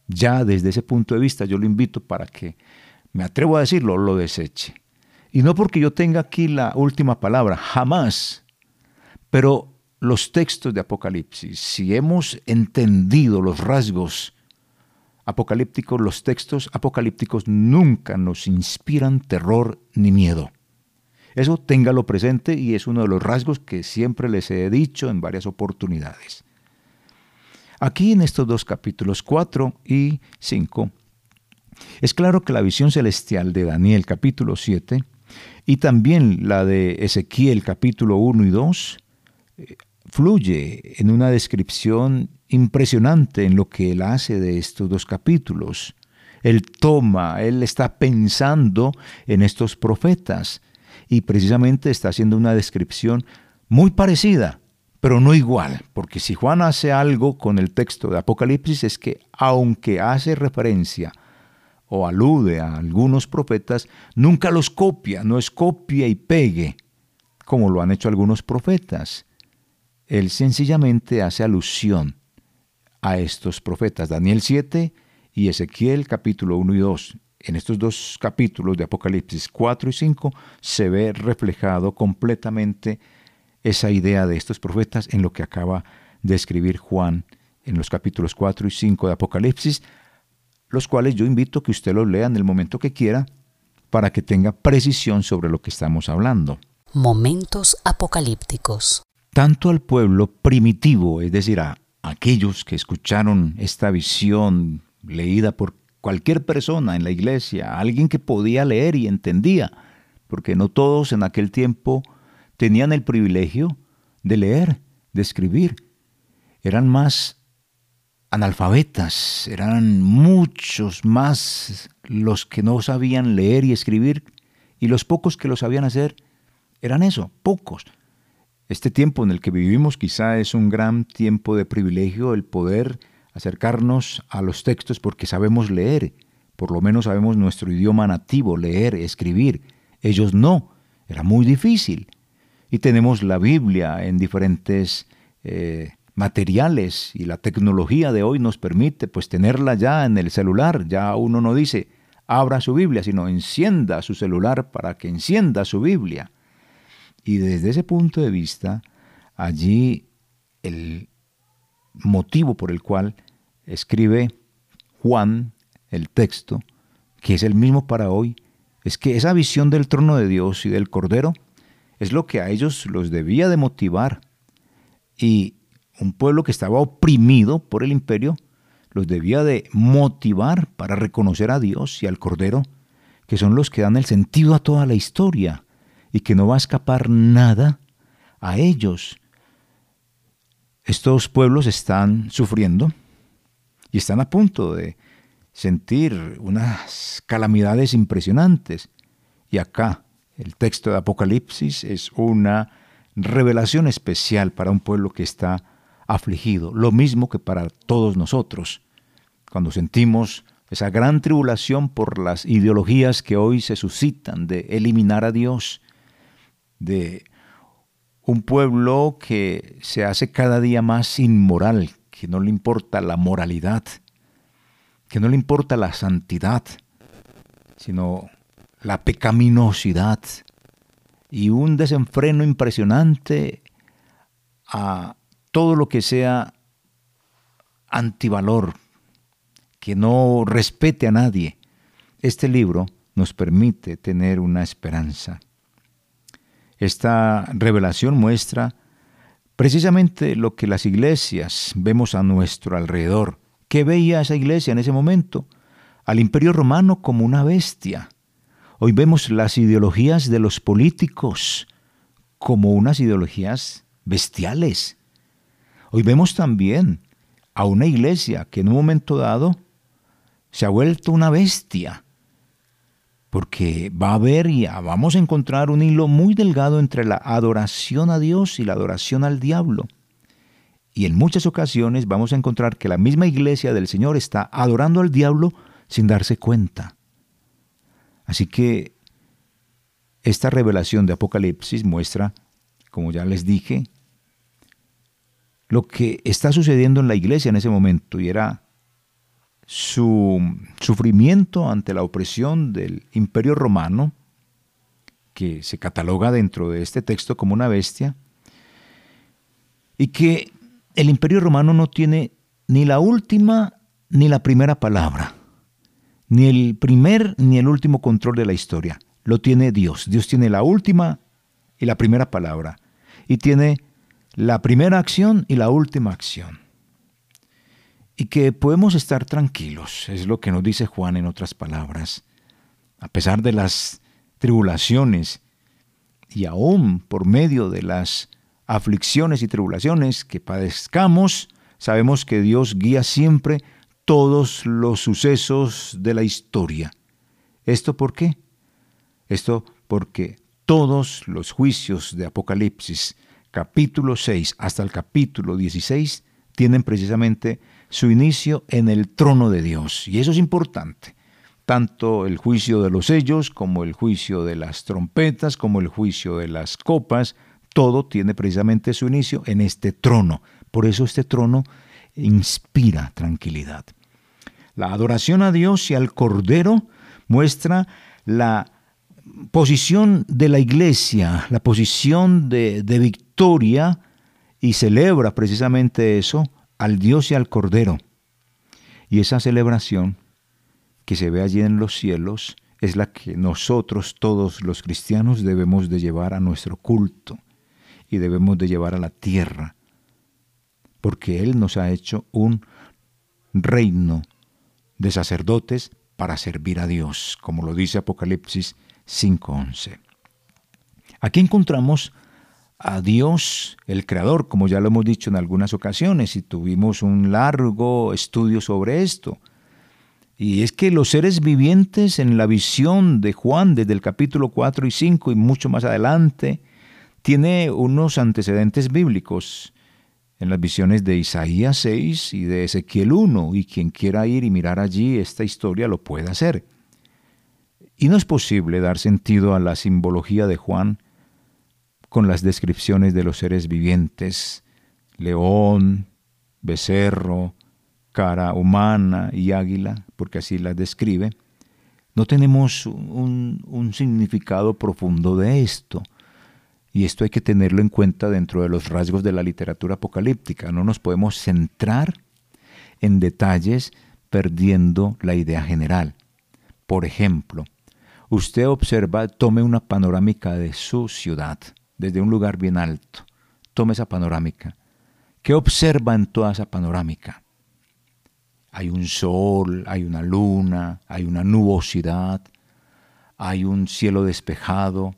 Ya 0.08 0.46
desde 0.46 0.70
ese 0.70 0.84
punto 0.84 1.16
de 1.16 1.22
vista 1.22 1.46
yo 1.46 1.58
lo 1.58 1.66
invito 1.66 2.02
para 2.02 2.28
que, 2.28 2.56
me 3.14 3.24
atrevo 3.24 3.58
a 3.58 3.62
decirlo, 3.62 3.98
lo 3.98 4.16
deseche. 4.16 4.76
Y 5.32 5.42
no 5.42 5.56
porque 5.56 5.80
yo 5.80 5.94
tenga 5.94 6.20
aquí 6.20 6.48
la 6.48 6.74
última 6.76 7.20
palabra, 7.20 7.58
jamás. 7.58 8.44
Pero 9.32 9.74
los 10.00 10.32
textos 10.32 10.72
de 10.72 10.82
Apocalipsis, 10.82 11.60
si 11.60 11.96
hemos 11.96 12.40
entendido 12.46 13.42
los 13.42 13.58
rasgos 13.58 14.36
apocalípticos, 15.26 16.00
los 16.00 16.22
textos 16.22 16.70
apocalípticos 16.74 17.48
nunca 17.48 18.18
nos 18.18 18.46
inspiran 18.46 19.20
terror 19.20 19.80
ni 19.96 20.12
miedo. 20.12 20.52
Eso 21.36 21.58
téngalo 21.58 22.06
presente 22.06 22.58
y 22.58 22.76
es 22.76 22.88
uno 22.88 23.02
de 23.02 23.10
los 23.10 23.22
rasgos 23.22 23.60
que 23.60 23.84
siempre 23.84 24.30
les 24.30 24.50
he 24.52 24.70
dicho 24.70 25.10
en 25.10 25.22
varias 25.22 25.46
oportunidades. 25.46 26.44
Aquí 27.80 28.14
en 28.14 28.22
estos 28.22 28.48
dos 28.48 28.64
capítulos 28.64 29.22
4 29.22 29.74
y 29.84 30.22
5, 30.40 30.90
es 32.02 32.14
claro 32.14 32.42
que 32.42 32.54
la 32.54 32.62
visión 32.62 32.90
celestial 32.90 33.52
de 33.52 33.66
Daniel 33.66 34.06
capítulo 34.06 34.56
7 34.56 35.04
y 35.66 35.78
también 35.78 36.48
la 36.48 36.64
de 36.64 36.98
Ezequiel 37.00 37.64
capítulo 37.64 38.16
1 38.16 38.46
y 38.46 38.50
2 38.50 38.98
eh, 39.58 39.76
fluye 40.06 41.02
en 41.02 41.12
una 41.12 41.30
descripción 41.30 42.30
impresionante 42.48 43.44
en 43.44 43.56
lo 43.56 43.68
que 43.68 43.92
él 43.92 44.02
hace 44.02 44.40
de 44.40 44.58
estos 44.58 44.90
dos 44.90 45.06
capítulos. 45.06 45.96
Él 46.44 46.62
toma, 46.62 47.42
él 47.42 47.64
está 47.64 47.98
pensando 47.98 48.92
en 49.26 49.42
estos 49.42 49.76
profetas 49.76 50.62
y 51.08 51.22
precisamente 51.22 51.92
está 51.92 52.10
haciendo 52.10 52.38
una 52.38 52.54
descripción 52.54 53.26
muy 53.68 53.92
parecida, 53.92 54.60
pero 55.00 55.20
no 55.20 55.34
igual, 55.34 55.82
porque 55.94 56.20
si 56.20 56.34
Juan 56.34 56.62
hace 56.62 56.92
algo 56.92 57.38
con 57.38 57.60
el 57.60 57.72
texto 57.72 58.10
de 58.10 58.18
Apocalipsis 58.18 58.84
es 58.84 58.98
que 58.98 59.20
aunque 59.34 60.00
hace 60.00 60.36
referencia 60.36 61.12
o 61.88 62.08
alude 62.08 62.60
a 62.60 62.78
algunos 62.78 63.28
profetas, 63.28 63.88
nunca 64.16 64.50
los 64.52 64.70
copia, 64.70 65.24
no 65.24 65.38
es 65.38 65.52
copia 65.52 66.08
y 66.08 66.16
pegue, 66.16 66.76
como 67.46 67.70
lo 67.70 67.82
han 67.82 67.92
hecho 67.92 68.10
algunos 68.10 68.42
profetas. 68.42 69.26
Él 70.08 70.30
sencillamente 70.30 71.22
hace 71.22 71.44
alusión 71.44 72.18
a 73.02 73.20
estos 73.20 73.62
profetas, 73.62 74.10
Daniel 74.10 74.42
7 74.42 74.94
y 75.34 75.50
Ezequiel 75.50 76.08
capítulo 76.08 76.58
1 76.58 76.74
y 76.74 76.78
2. 76.80 77.18
En 77.48 77.56
estos 77.56 77.78
dos 77.78 78.18
capítulos 78.20 78.76
de 78.76 78.86
Apocalipsis 78.86 79.48
4 79.50 79.90
y 79.92 79.94
5 79.94 80.34
se 80.62 80.90
ve 80.90 81.14
reflejado 81.14 81.94
completamente 81.94 83.00
esa 83.64 83.92
idea 83.92 84.26
de 84.26 84.36
estos 84.36 84.60
profetas 84.60 85.08
en 85.12 85.22
lo 85.22 85.32
que 85.32 85.44
acaba 85.44 85.84
de 86.24 86.34
escribir 86.34 86.78
Juan 86.78 87.24
en 87.64 87.78
los 87.78 87.92
capítulos 87.92 88.34
4 88.34 88.68
y 88.68 88.72
5 88.72 89.08
de 89.08 89.14
Apocalipsis, 89.14 89.84
los 90.70 90.88
cuales 90.88 91.14
yo 91.14 91.26
invito 91.26 91.62
que 91.62 91.70
usted 91.70 91.94
los 91.94 92.08
lea 92.08 92.26
en 92.26 92.36
el 92.36 92.44
momento 92.44 92.80
que 92.80 92.94
quiera 92.94 93.28
para 93.92 94.12
que 94.12 94.24
tenga 94.24 94.52
precisión 94.52 95.22
sobre 95.22 95.48
lo 95.48 95.62
que 95.62 95.70
estamos 95.70 96.10
hablando. 96.10 96.58
Momentos 96.94 97.78
apocalípticos. 97.84 99.04
Tanto 99.32 99.70
al 99.70 99.82
pueblo 99.82 100.28
primitivo, 100.28 101.22
es 101.22 101.32
decir, 101.32 101.60
a 101.60 101.78
aquellos 102.02 102.66
que 102.66 102.76
escucharon 102.76 103.54
esta 103.60 103.92
visión 103.92 104.82
leída 105.04 105.52
por 105.52 105.76
cualquier 106.06 106.46
persona 106.46 106.96
en 106.96 107.04
la 107.04 107.10
iglesia, 107.10 107.80
alguien 107.80 108.10
que 108.10 108.20
podía 108.20 108.64
leer 108.64 108.96
y 108.96 109.08
entendía, 109.08 109.72
porque 110.28 110.56
no 110.56 110.70
todos 110.70 111.12
en 111.14 111.24
aquel 111.24 111.50
tiempo 111.50 112.04
tenían 112.58 112.94
el 112.94 113.02
privilegio 113.02 113.76
de 114.22 114.38
leer, 114.38 114.82
de 115.14 115.24
escribir. 115.24 115.78
Eran 116.62 116.88
más 116.88 117.42
analfabetas, 118.30 119.48
eran 119.48 120.04
muchos 120.04 121.04
más 121.04 121.90
los 122.04 122.46
que 122.46 122.62
no 122.62 122.84
sabían 122.84 123.36
leer 123.36 123.66
y 123.66 123.72
escribir, 123.72 124.26
y 124.80 124.90
los 124.90 125.06
pocos 125.06 125.38
que 125.38 125.48
lo 125.48 125.56
sabían 125.56 125.86
hacer 125.86 126.18
eran 126.84 127.02
eso, 127.02 127.32
pocos. 127.42 127.84
Este 128.70 128.92
tiempo 128.92 129.24
en 129.24 129.32
el 129.32 129.42
que 129.42 129.50
vivimos 129.50 129.98
quizá 129.98 130.38
es 130.38 130.54
un 130.54 130.70
gran 130.70 131.04
tiempo 131.06 131.56
de 131.56 131.66
privilegio 131.66 132.36
el 132.36 132.44
poder 132.44 133.00
acercarnos 133.36 134.24
a 134.30 134.42
los 134.42 134.64
textos 134.64 135.00
porque 135.00 135.28
sabemos 135.28 135.70
leer, 135.70 136.14
por 136.56 136.72
lo 136.72 136.82
menos 136.82 137.06
sabemos 137.06 137.38
nuestro 137.38 137.72
idioma 137.72 138.08
nativo, 138.08 138.58
leer, 138.58 138.96
escribir. 138.96 139.62
Ellos 140.02 140.34
no, 140.34 140.72
era 141.08 141.22
muy 141.22 141.46
difícil. 141.46 142.08
Y 142.72 142.80
tenemos 142.80 143.22
la 143.22 143.38
Biblia 143.38 144.06
en 144.06 144.18
diferentes 144.18 145.06
eh, 145.44 145.92
materiales 146.16 147.12
y 147.14 147.26
la 147.26 147.38
tecnología 147.38 148.14
de 148.14 148.24
hoy 148.24 148.40
nos 148.40 148.58
permite 148.58 149.08
pues 149.08 149.28
tenerla 149.28 149.76
ya 149.76 150.06
en 150.06 150.18
el 150.18 150.32
celular. 150.32 150.88
Ya 150.88 151.16
uno 151.16 151.42
no 151.42 151.54
dice 151.54 151.90
abra 152.28 152.62
su 152.62 152.74
Biblia, 152.74 153.04
sino 153.04 153.28
encienda 153.28 154.02
su 154.02 154.16
celular 154.16 154.72
para 154.72 154.98
que 154.98 155.10
encienda 155.10 155.66
su 155.66 155.82
Biblia. 155.82 156.32
Y 157.26 157.38
desde 157.38 157.70
ese 157.70 157.84
punto 157.84 158.22
de 158.22 158.32
vista, 158.32 158.82
allí 159.36 160.08
el 160.64 161.10
motivo 161.94 162.56
por 162.56 162.72
el 162.72 162.82
cual 162.82 163.16
escribe 163.66 164.36
Juan 165.02 165.54
el 165.90 166.10
texto, 166.10 166.60
que 167.22 167.36
es 167.36 167.44
el 167.44 167.56
mismo 167.56 167.88
para 167.88 168.10
hoy, 168.10 168.36
es 168.84 168.98
que 168.98 169.18
esa 169.18 169.34
visión 169.34 169.70
del 169.70 169.88
trono 169.88 170.16
de 170.16 170.28
Dios 170.28 170.66
y 170.66 170.70
del 170.70 170.90
Cordero 170.90 171.34
es 172.00 172.12
lo 172.12 172.28
que 172.28 172.42
a 172.42 172.50
ellos 172.50 172.86
los 172.86 173.10
debía 173.10 173.50
de 173.50 173.58
motivar. 173.58 174.22
Y 175.18 175.56
un 176.00 176.14
pueblo 176.14 176.44
que 176.44 176.52
estaba 176.52 176.80
oprimido 176.80 177.60
por 177.60 177.84
el 177.84 177.92
imperio 177.92 178.38
los 178.92 179.08
debía 179.08 179.44
de 179.44 179.70
motivar 179.74 180.68
para 180.76 180.96
reconocer 180.96 181.52
a 181.52 181.60
Dios 181.60 182.02
y 182.02 182.08
al 182.08 182.18
Cordero, 182.18 182.64
que 183.28 183.38
son 183.38 183.56
los 183.56 183.70
que 183.70 183.82
dan 183.82 183.98
el 183.98 184.06
sentido 184.06 184.56
a 184.56 184.60
toda 184.60 184.86
la 184.86 184.94
historia 184.94 185.66
y 186.14 186.22
que 186.22 186.36
no 186.36 186.48
va 186.48 186.56
a 186.56 186.58
escapar 186.58 187.10
nada 187.10 187.80
a 188.40 188.58
ellos. 188.58 189.18
Estos 190.86 191.28
pueblos 191.28 191.66
están 191.66 192.30
sufriendo 192.30 192.94
y 193.96 193.98
están 193.98 194.20
a 194.20 194.30
punto 194.30 194.76
de 194.76 194.98
sentir 195.54 196.38
unas 196.42 197.24
calamidades 197.26 197.94
impresionantes. 197.94 198.90
Y 199.50 199.58
acá 199.58 200.04
el 200.36 200.58
texto 200.58 200.90
de 200.90 200.98
Apocalipsis 200.98 201.86
es 201.86 202.12
una 202.12 202.72
revelación 203.16 203.88
especial 203.88 204.52
para 204.52 204.70
un 204.70 204.82
pueblo 204.82 205.12
que 205.12 205.24
está 205.24 205.64
afligido, 206.08 206.74
lo 206.74 206.92
mismo 206.92 207.30
que 207.30 207.40
para 207.40 207.70
todos 207.70 208.18
nosotros. 208.18 208.82
Cuando 209.50 209.72
sentimos 209.72 210.44
esa 210.70 210.90
gran 210.90 211.22
tribulación 211.22 211.88
por 211.88 212.20
las 212.20 212.46
ideologías 212.46 213.24
que 213.24 213.38
hoy 213.38 213.62
se 213.62 213.78
suscitan 213.78 214.46
de 214.46 214.68
eliminar 214.72 215.24
a 215.24 215.32
Dios, 215.32 215.80
de 216.80 217.24
un 218.24 218.42
pueblo 218.42 219.20
que 219.22 219.80
se 219.82 220.04
hace 220.04 220.34
cada 220.34 220.60
día 220.60 220.82
más 220.82 221.18
inmoral, 221.18 221.92
que 222.18 222.28
no 222.30 222.40
le 222.40 222.50
importa 222.50 223.02
la 223.02 223.18
moralidad, 223.18 223.84
que 225.10 225.20
no 225.20 225.28
le 225.28 225.36
importa 225.36 225.76
la 225.76 225.92
santidad, 225.92 226.64
sino 227.76 228.30
la 228.82 229.04
pecaminosidad 229.04 230.20
y 231.30 231.50
un 231.50 231.76
desenfreno 231.76 232.44
impresionante 232.44 233.64
a 234.68 235.18
todo 235.52 235.76
lo 235.76 235.90
que 235.90 236.02
sea 236.02 236.54
antivalor, 237.90 238.76
que 239.80 239.96
no 239.96 240.44
respete 240.46 241.08
a 241.08 241.12
nadie. 241.12 241.58
Este 242.22 242.48
libro 242.48 242.86
nos 243.14 243.34
permite 243.34 243.98
tener 243.98 244.40
una 244.40 244.64
esperanza. 244.64 245.42
Esta 246.78 247.46
revelación 247.54 248.18
muestra 248.18 248.76
precisamente 249.56 250.36
lo 250.36 250.56
que 250.56 250.68
las 250.68 250.86
iglesias 250.86 251.74
vemos 251.76 252.16
a 252.16 252.24
nuestro 252.24 252.78
alrededor. 252.78 253.40
¿Qué 253.68 253.84
veía 253.84 254.22
esa 254.22 254.36
iglesia 254.36 254.72
en 254.72 254.80
ese 254.80 254.92
momento? 254.92 255.48
Al 256.06 256.20
imperio 256.20 256.54
romano 256.54 257.02
como 257.02 257.26
una 257.26 257.44
bestia. 257.44 258.10
Hoy 258.80 258.92
vemos 258.92 259.30
las 259.30 259.58
ideologías 259.58 260.30
de 260.30 260.40
los 260.40 260.60
políticos 260.60 261.68
como 262.38 262.72
unas 262.72 263.00
ideologías 263.00 263.86
bestiales. 264.04 264.98
Hoy 265.92 266.04
vemos 266.04 266.36
también 266.36 267.02
a 267.54 267.66
una 267.66 267.86
iglesia 267.86 268.46
que 268.46 268.60
en 268.60 268.68
un 268.68 268.76
momento 268.76 269.18
dado 269.18 269.58
se 270.52 270.66
ha 270.66 270.70
vuelto 270.70 271.12
una 271.12 271.30
bestia, 271.30 272.05
porque 273.36 273.90
va 273.90 274.12
a 274.12 274.14
haber 274.14 274.48
y 274.48 274.66
vamos 274.66 275.14
a 275.14 275.20
encontrar 275.20 275.70
un 275.70 275.82
hilo 275.82 276.08
muy 276.08 276.36
delgado 276.36 276.80
entre 276.80 277.04
la 277.04 277.18
adoración 277.18 278.10
a 278.10 278.18
Dios 278.18 278.62
y 278.62 278.64
la 278.64 278.72
adoración 278.72 279.26
al 279.26 279.42
diablo. 279.42 279.90
Y 280.94 281.06
en 281.06 281.16
muchas 281.16 281.46
ocasiones 281.46 282.08
vamos 282.08 282.32
a 282.32 282.38
encontrar 282.38 282.78
que 282.78 282.88
la 282.88 282.98
misma 282.98 283.28
iglesia 283.28 283.74
del 283.74 283.90
Señor 283.90 284.16
está 284.16 284.50
adorando 284.54 285.02
al 285.02 285.12
diablo 285.12 285.52
sin 285.90 286.08
darse 286.08 286.38
cuenta. 286.38 286.96
Así 288.24 288.48
que 288.48 288.96
esta 290.24 290.50
revelación 290.50 291.06
de 291.06 291.12
Apocalipsis 291.12 291.84
muestra, 291.84 292.34
como 292.90 293.12
ya 293.12 293.26
les 293.26 293.44
dije, 293.44 293.84
lo 295.68 295.82
que 295.82 296.22
está 296.24 296.54
sucediendo 296.54 297.02
en 297.02 297.10
la 297.10 297.16
iglesia 297.16 297.50
en 297.50 297.58
ese 297.58 297.68
momento 297.68 298.18
y 298.22 298.30
era 298.30 298.64
su 299.66 300.42
sufrimiento 300.80 301.70
ante 301.70 301.94
la 301.94 302.04
opresión 302.04 302.72
del 302.74 303.06
imperio 303.12 303.56
romano, 303.56 304.12
que 305.34 305.64
se 305.64 305.80
cataloga 305.80 306.32
dentro 306.32 306.70
de 306.70 306.82
este 306.82 307.02
texto 307.02 307.36
como 307.36 307.54
una 307.54 307.68
bestia, 307.68 308.16
y 309.98 310.08
que 310.08 310.52
el 310.96 311.10
imperio 311.10 311.40
romano 311.40 311.74
no 311.74 311.88
tiene 311.88 312.32
ni 312.68 312.86
la 312.86 313.00
última 313.00 313.74
ni 314.10 314.30
la 314.30 314.40
primera 314.40 314.80
palabra, 314.80 315.34
ni 316.30 316.46
el 316.48 316.76
primer 316.76 317.36
ni 317.38 317.58
el 317.58 317.68
último 317.68 318.02
control 318.02 318.36
de 318.36 318.46
la 318.46 318.54
historia. 318.54 319.00
Lo 319.24 319.42
tiene 319.42 319.72
Dios. 319.72 320.10
Dios 320.10 320.28
tiene 320.28 320.50
la 320.50 320.62
última 320.62 321.20
y 321.80 321.86
la 321.86 321.96
primera 321.96 322.30
palabra, 322.30 322.78
y 323.28 323.38
tiene 323.38 323.78
la 324.36 324.62
primera 324.62 325.00
acción 325.00 325.46
y 325.48 325.56
la 325.56 325.70
última 325.70 326.12
acción. 326.12 326.65
Y 328.18 328.26
que 328.26 328.52
podemos 328.52 328.96
estar 328.96 329.26
tranquilos, 329.26 330.08
es 330.10 330.26
lo 330.26 330.40
que 330.40 330.52
nos 330.52 330.64
dice 330.64 330.86
Juan 330.86 331.18
en 331.18 331.26
otras 331.26 331.54
palabras. 331.54 332.24
A 333.00 333.08
pesar 333.10 333.42
de 333.42 333.52
las 333.52 334.02
tribulaciones 334.38 335.42
y 336.30 336.46
aún 336.46 337.00
por 337.00 337.26
medio 337.26 337.70
de 337.70 337.82
las 337.82 338.30
aflicciones 338.68 339.44
y 339.44 339.48
tribulaciones 339.48 340.24
que 340.24 340.40
padezcamos, 340.40 341.50
sabemos 341.78 342.26
que 342.26 342.42
Dios 342.42 342.78
guía 342.78 343.04
siempre 343.04 343.64
todos 344.06 344.66
los 344.66 345.02
sucesos 345.02 345.98
de 346.00 346.14
la 346.14 346.24
historia. 346.24 346.92
¿Esto 347.66 347.98
por 347.98 348.14
qué? 348.14 348.38
Esto 349.28 349.66
porque 349.88 350.38
todos 350.66 351.28
los 351.28 351.52
juicios 351.52 352.16
de 352.16 352.26
Apocalipsis 352.26 353.16
capítulo 353.52 354.16
6 354.16 354.56
hasta 354.58 354.84
el 354.84 354.92
capítulo 354.92 355.58
16 355.58 356.24
tienen 356.56 356.84
precisamente 356.84 357.60
su 357.90 358.12
inicio 358.12 358.64
en 358.68 358.90
el 358.90 359.10
trono 359.10 359.50
de 359.50 359.62
Dios. 359.62 360.08
Y 360.08 360.20
eso 360.20 360.32
es 360.32 360.38
importante. 360.38 361.16
Tanto 361.66 362.26
el 362.26 362.38
juicio 362.38 362.82
de 362.82 362.90
los 362.90 363.08
sellos 363.08 363.50
como 363.50 363.84
el 363.84 363.94
juicio 363.94 364.44
de 364.44 364.56
las 364.56 364.84
trompetas, 364.86 365.58
como 365.58 365.82
el 365.82 365.88
juicio 365.88 366.38
de 366.38 366.48
las 366.48 366.78
copas, 366.78 367.36
todo 367.74 368.06
tiene 368.06 368.36
precisamente 368.36 368.94
su 368.94 369.08
inicio 369.08 369.44
en 369.46 369.62
este 369.62 369.92
trono. 369.92 370.42
Por 370.72 370.86
eso 370.86 371.04
este 371.04 371.24
trono 371.24 371.64
inspira 372.16 373.12
tranquilidad. 373.14 373.86
La 374.76 374.94
adoración 374.94 375.42
a 375.42 375.52
Dios 375.52 375.90
y 375.90 375.96
al 375.96 376.14
Cordero 376.14 376.88
muestra 377.28 377.88
la 378.26 378.72
posición 379.52 380.26
de 380.28 380.50
la 380.50 380.60
iglesia, 380.60 381.46
la 381.50 381.60
posición 381.60 382.50
de, 382.50 382.84
victoria, 383.00 384.00
y 384.60 384.74
celebra 384.74 385.36
precisamente 385.36 386.18
eso 386.18 386.44
al 386.78 387.00
Dios 387.00 387.32
y 387.32 387.36
al 387.36 387.50
Cordero. 387.50 387.98
Y 389.10 389.20
esa 389.20 389.40
celebración 389.40 390.18
que 391.06 391.16
se 391.16 391.30
ve 391.30 391.42
allí 391.42 391.62
en 391.62 391.78
los 391.78 391.98
cielos 391.98 392.56
es 392.82 392.96
la 392.96 393.12
que 393.12 393.38
nosotros 393.38 394.16
todos 394.20 394.62
los 394.62 394.84
cristianos 394.84 395.44
debemos 395.44 395.90
de 395.90 396.00
llevar 396.00 396.34
a 396.34 396.40
nuestro 396.40 396.76
culto 396.76 397.38
y 398.10 398.18
debemos 398.18 398.58
de 398.58 398.68
llevar 398.68 398.96
a 398.96 399.00
la 399.00 399.10
tierra, 399.10 399.76
porque 401.02 401.40
Él 401.40 401.60
nos 401.60 401.78
ha 401.78 401.92
hecho 401.92 402.26
un 402.32 402.66
reino 403.54 404.22
de 404.98 405.12
sacerdotes 405.12 405.92
para 406.16 406.38
servir 406.38 406.80
a 406.80 406.88
Dios, 406.88 407.38
como 407.42 407.64
lo 407.64 407.74
dice 407.74 407.98
Apocalipsis 407.98 408.76
5.11. 409.08 410.00
Aquí 411.22 411.40
encontramos 411.40 412.14
a 412.88 413.02
Dios, 413.02 413.78
el 413.88 414.06
Creador, 414.06 414.48
como 414.48 414.68
ya 414.68 414.80
lo 414.80 414.90
hemos 414.90 415.04
dicho 415.04 415.32
en 415.32 415.36
algunas 415.36 415.74
ocasiones 415.74 416.36
y 416.36 416.44
tuvimos 416.44 417.02
un 417.02 417.32
largo 417.32 418.14
estudio 418.14 418.62
sobre 418.62 419.02
esto. 419.02 419.40
Y 420.38 420.62
es 420.62 420.72
que 420.72 420.92
los 420.92 421.10
seres 421.10 421.40
vivientes 421.40 422.20
en 422.20 422.38
la 422.38 422.46
visión 422.46 423.22
de 423.22 423.34
Juan 423.34 423.74
desde 423.74 423.94
el 423.94 424.02
capítulo 424.02 424.50
4 424.50 424.86
y 424.86 424.92
5 424.92 425.32
y 425.32 425.36
mucho 425.36 425.68
más 425.68 425.84
adelante, 425.84 426.62
tiene 427.24 427.72
unos 427.72 428.20
antecedentes 428.20 428.92
bíblicos 428.92 429.74
en 430.40 430.50
las 430.50 430.60
visiones 430.60 431.04
de 431.04 431.18
Isaías 431.18 431.78
6 431.78 432.36
y 432.36 432.44
de 432.44 432.66
Ezequiel 432.66 433.14
1, 433.14 433.56
y 433.56 433.66
quien 433.66 433.90
quiera 433.90 434.28
ir 434.28 434.44
y 434.44 434.52
mirar 434.52 434.80
allí 434.80 435.18
esta 435.18 435.44
historia 435.44 435.88
lo 435.88 436.04
puede 436.04 436.30
hacer. 436.30 436.66
Y 437.98 438.10
no 438.10 438.18
es 438.18 438.26
posible 438.26 438.80
dar 438.80 439.00
sentido 439.00 439.56
a 439.56 439.60
la 439.60 439.76
simbología 439.76 440.46
de 440.46 440.58
Juan 440.58 441.00
con 442.16 442.30
las 442.30 442.42
descripciones 442.42 443.14
de 443.14 443.26
los 443.26 443.40
seres 443.40 443.68
vivientes, 443.68 444.64
león, 445.18 446.08
becerro, 446.62 447.56
cara 448.14 448.54
humana 448.54 449.32
y 449.34 449.52
águila, 449.52 450.06
porque 450.16 450.38
así 450.38 450.58
las 450.58 450.78
describe, 450.78 451.32
no 452.14 452.26
tenemos 452.26 452.86
un, 452.86 453.62
un, 453.68 453.94
significado 453.94 454.76
profundo 454.76 455.36
de 455.36 455.62
esto. 455.62 456.04
Y 456.94 457.04
esto 457.04 457.26
hay 457.26 457.30
que 457.30 457.42
tenerlo 457.42 457.82
en 457.82 457.90
cuenta 457.90 458.30
dentro 458.30 458.62
de 458.62 458.70
los 458.70 458.88
rasgos 458.88 459.22
de 459.22 459.34
la 459.34 459.44
literatura 459.44 459.96
apocalíptica. 459.96 460.72
No 460.72 460.86
nos 460.86 461.00
podemos 461.00 461.38
centrar 461.38 462.14
en 463.02 463.20
detalles 463.20 463.92
perdiendo 464.30 465.18
la 465.20 465.36
idea 465.36 465.64
general. 465.64 466.16
Por 466.88 467.04
ejemplo, 467.04 467.66
usted 468.30 468.70
observa, 468.70 469.28
tome 469.28 469.62
una 469.62 469.82
panorámica 469.82 470.54
de 470.54 470.72
su 470.72 471.10
ciudad, 471.10 471.60
desde 471.98 472.22
un 472.22 472.30
lugar 472.30 472.58
bien 472.58 472.78
alto. 472.78 473.26
Tome 473.74 473.94
esa 473.94 474.06
panorámica. 474.06 474.76
¿Qué 475.42 475.54
observa 475.54 476.16
en 476.16 476.26
toda 476.26 476.52
esa 476.52 476.66
panorámica? 476.66 477.44
Hay 478.72 478.90
un 478.90 479.06
sol, 479.06 479.84
hay 479.88 480.04
una 480.04 480.22
luna, 480.22 481.02
hay 481.08 481.24
una 481.24 481.44
nubosidad, 481.44 482.42
hay 483.38 483.64
un 483.64 483.88
cielo 483.88 484.24
despejado, 484.24 485.16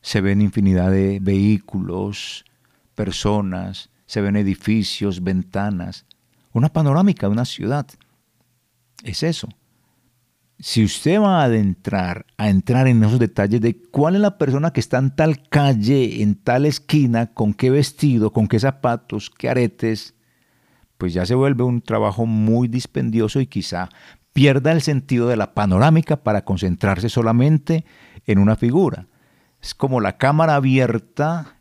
se 0.00 0.20
ven 0.20 0.42
infinidad 0.42 0.90
de 0.90 1.18
vehículos, 1.20 2.44
personas, 2.94 3.90
se 4.06 4.20
ven 4.20 4.36
edificios, 4.36 5.22
ventanas, 5.22 6.04
una 6.52 6.68
panorámica 6.68 7.26
de 7.26 7.32
una 7.32 7.44
ciudad. 7.44 7.86
Es 9.02 9.22
eso 9.22 9.48
si 10.58 10.84
usted 10.84 11.20
va 11.20 11.40
a 11.40 11.44
adentrar, 11.44 12.26
a 12.36 12.48
entrar 12.48 12.86
en 12.86 13.02
esos 13.02 13.18
detalles 13.18 13.60
de 13.60 13.80
cuál 13.90 14.14
es 14.14 14.20
la 14.20 14.38
persona 14.38 14.72
que 14.72 14.80
está 14.80 14.98
en 14.98 15.14
tal 15.14 15.48
calle, 15.48 16.22
en 16.22 16.36
tal 16.36 16.64
esquina, 16.64 17.32
con 17.32 17.54
qué 17.54 17.70
vestido, 17.70 18.32
con 18.32 18.46
qué 18.46 18.60
zapatos, 18.60 19.30
qué 19.30 19.48
aretes, 19.48 20.14
pues 20.96 21.12
ya 21.12 21.26
se 21.26 21.34
vuelve 21.34 21.64
un 21.64 21.82
trabajo 21.82 22.24
muy 22.24 22.68
dispendioso 22.68 23.40
y 23.40 23.46
quizá 23.46 23.88
pierda 24.32 24.72
el 24.72 24.80
sentido 24.80 25.28
de 25.28 25.36
la 25.36 25.54
panorámica 25.54 26.16
para 26.22 26.44
concentrarse 26.44 27.08
solamente 27.08 27.84
en 28.26 28.38
una 28.38 28.56
figura. 28.56 29.06
Es 29.60 29.74
como 29.74 30.00
la 30.00 30.16
cámara 30.16 30.54
abierta 30.54 31.56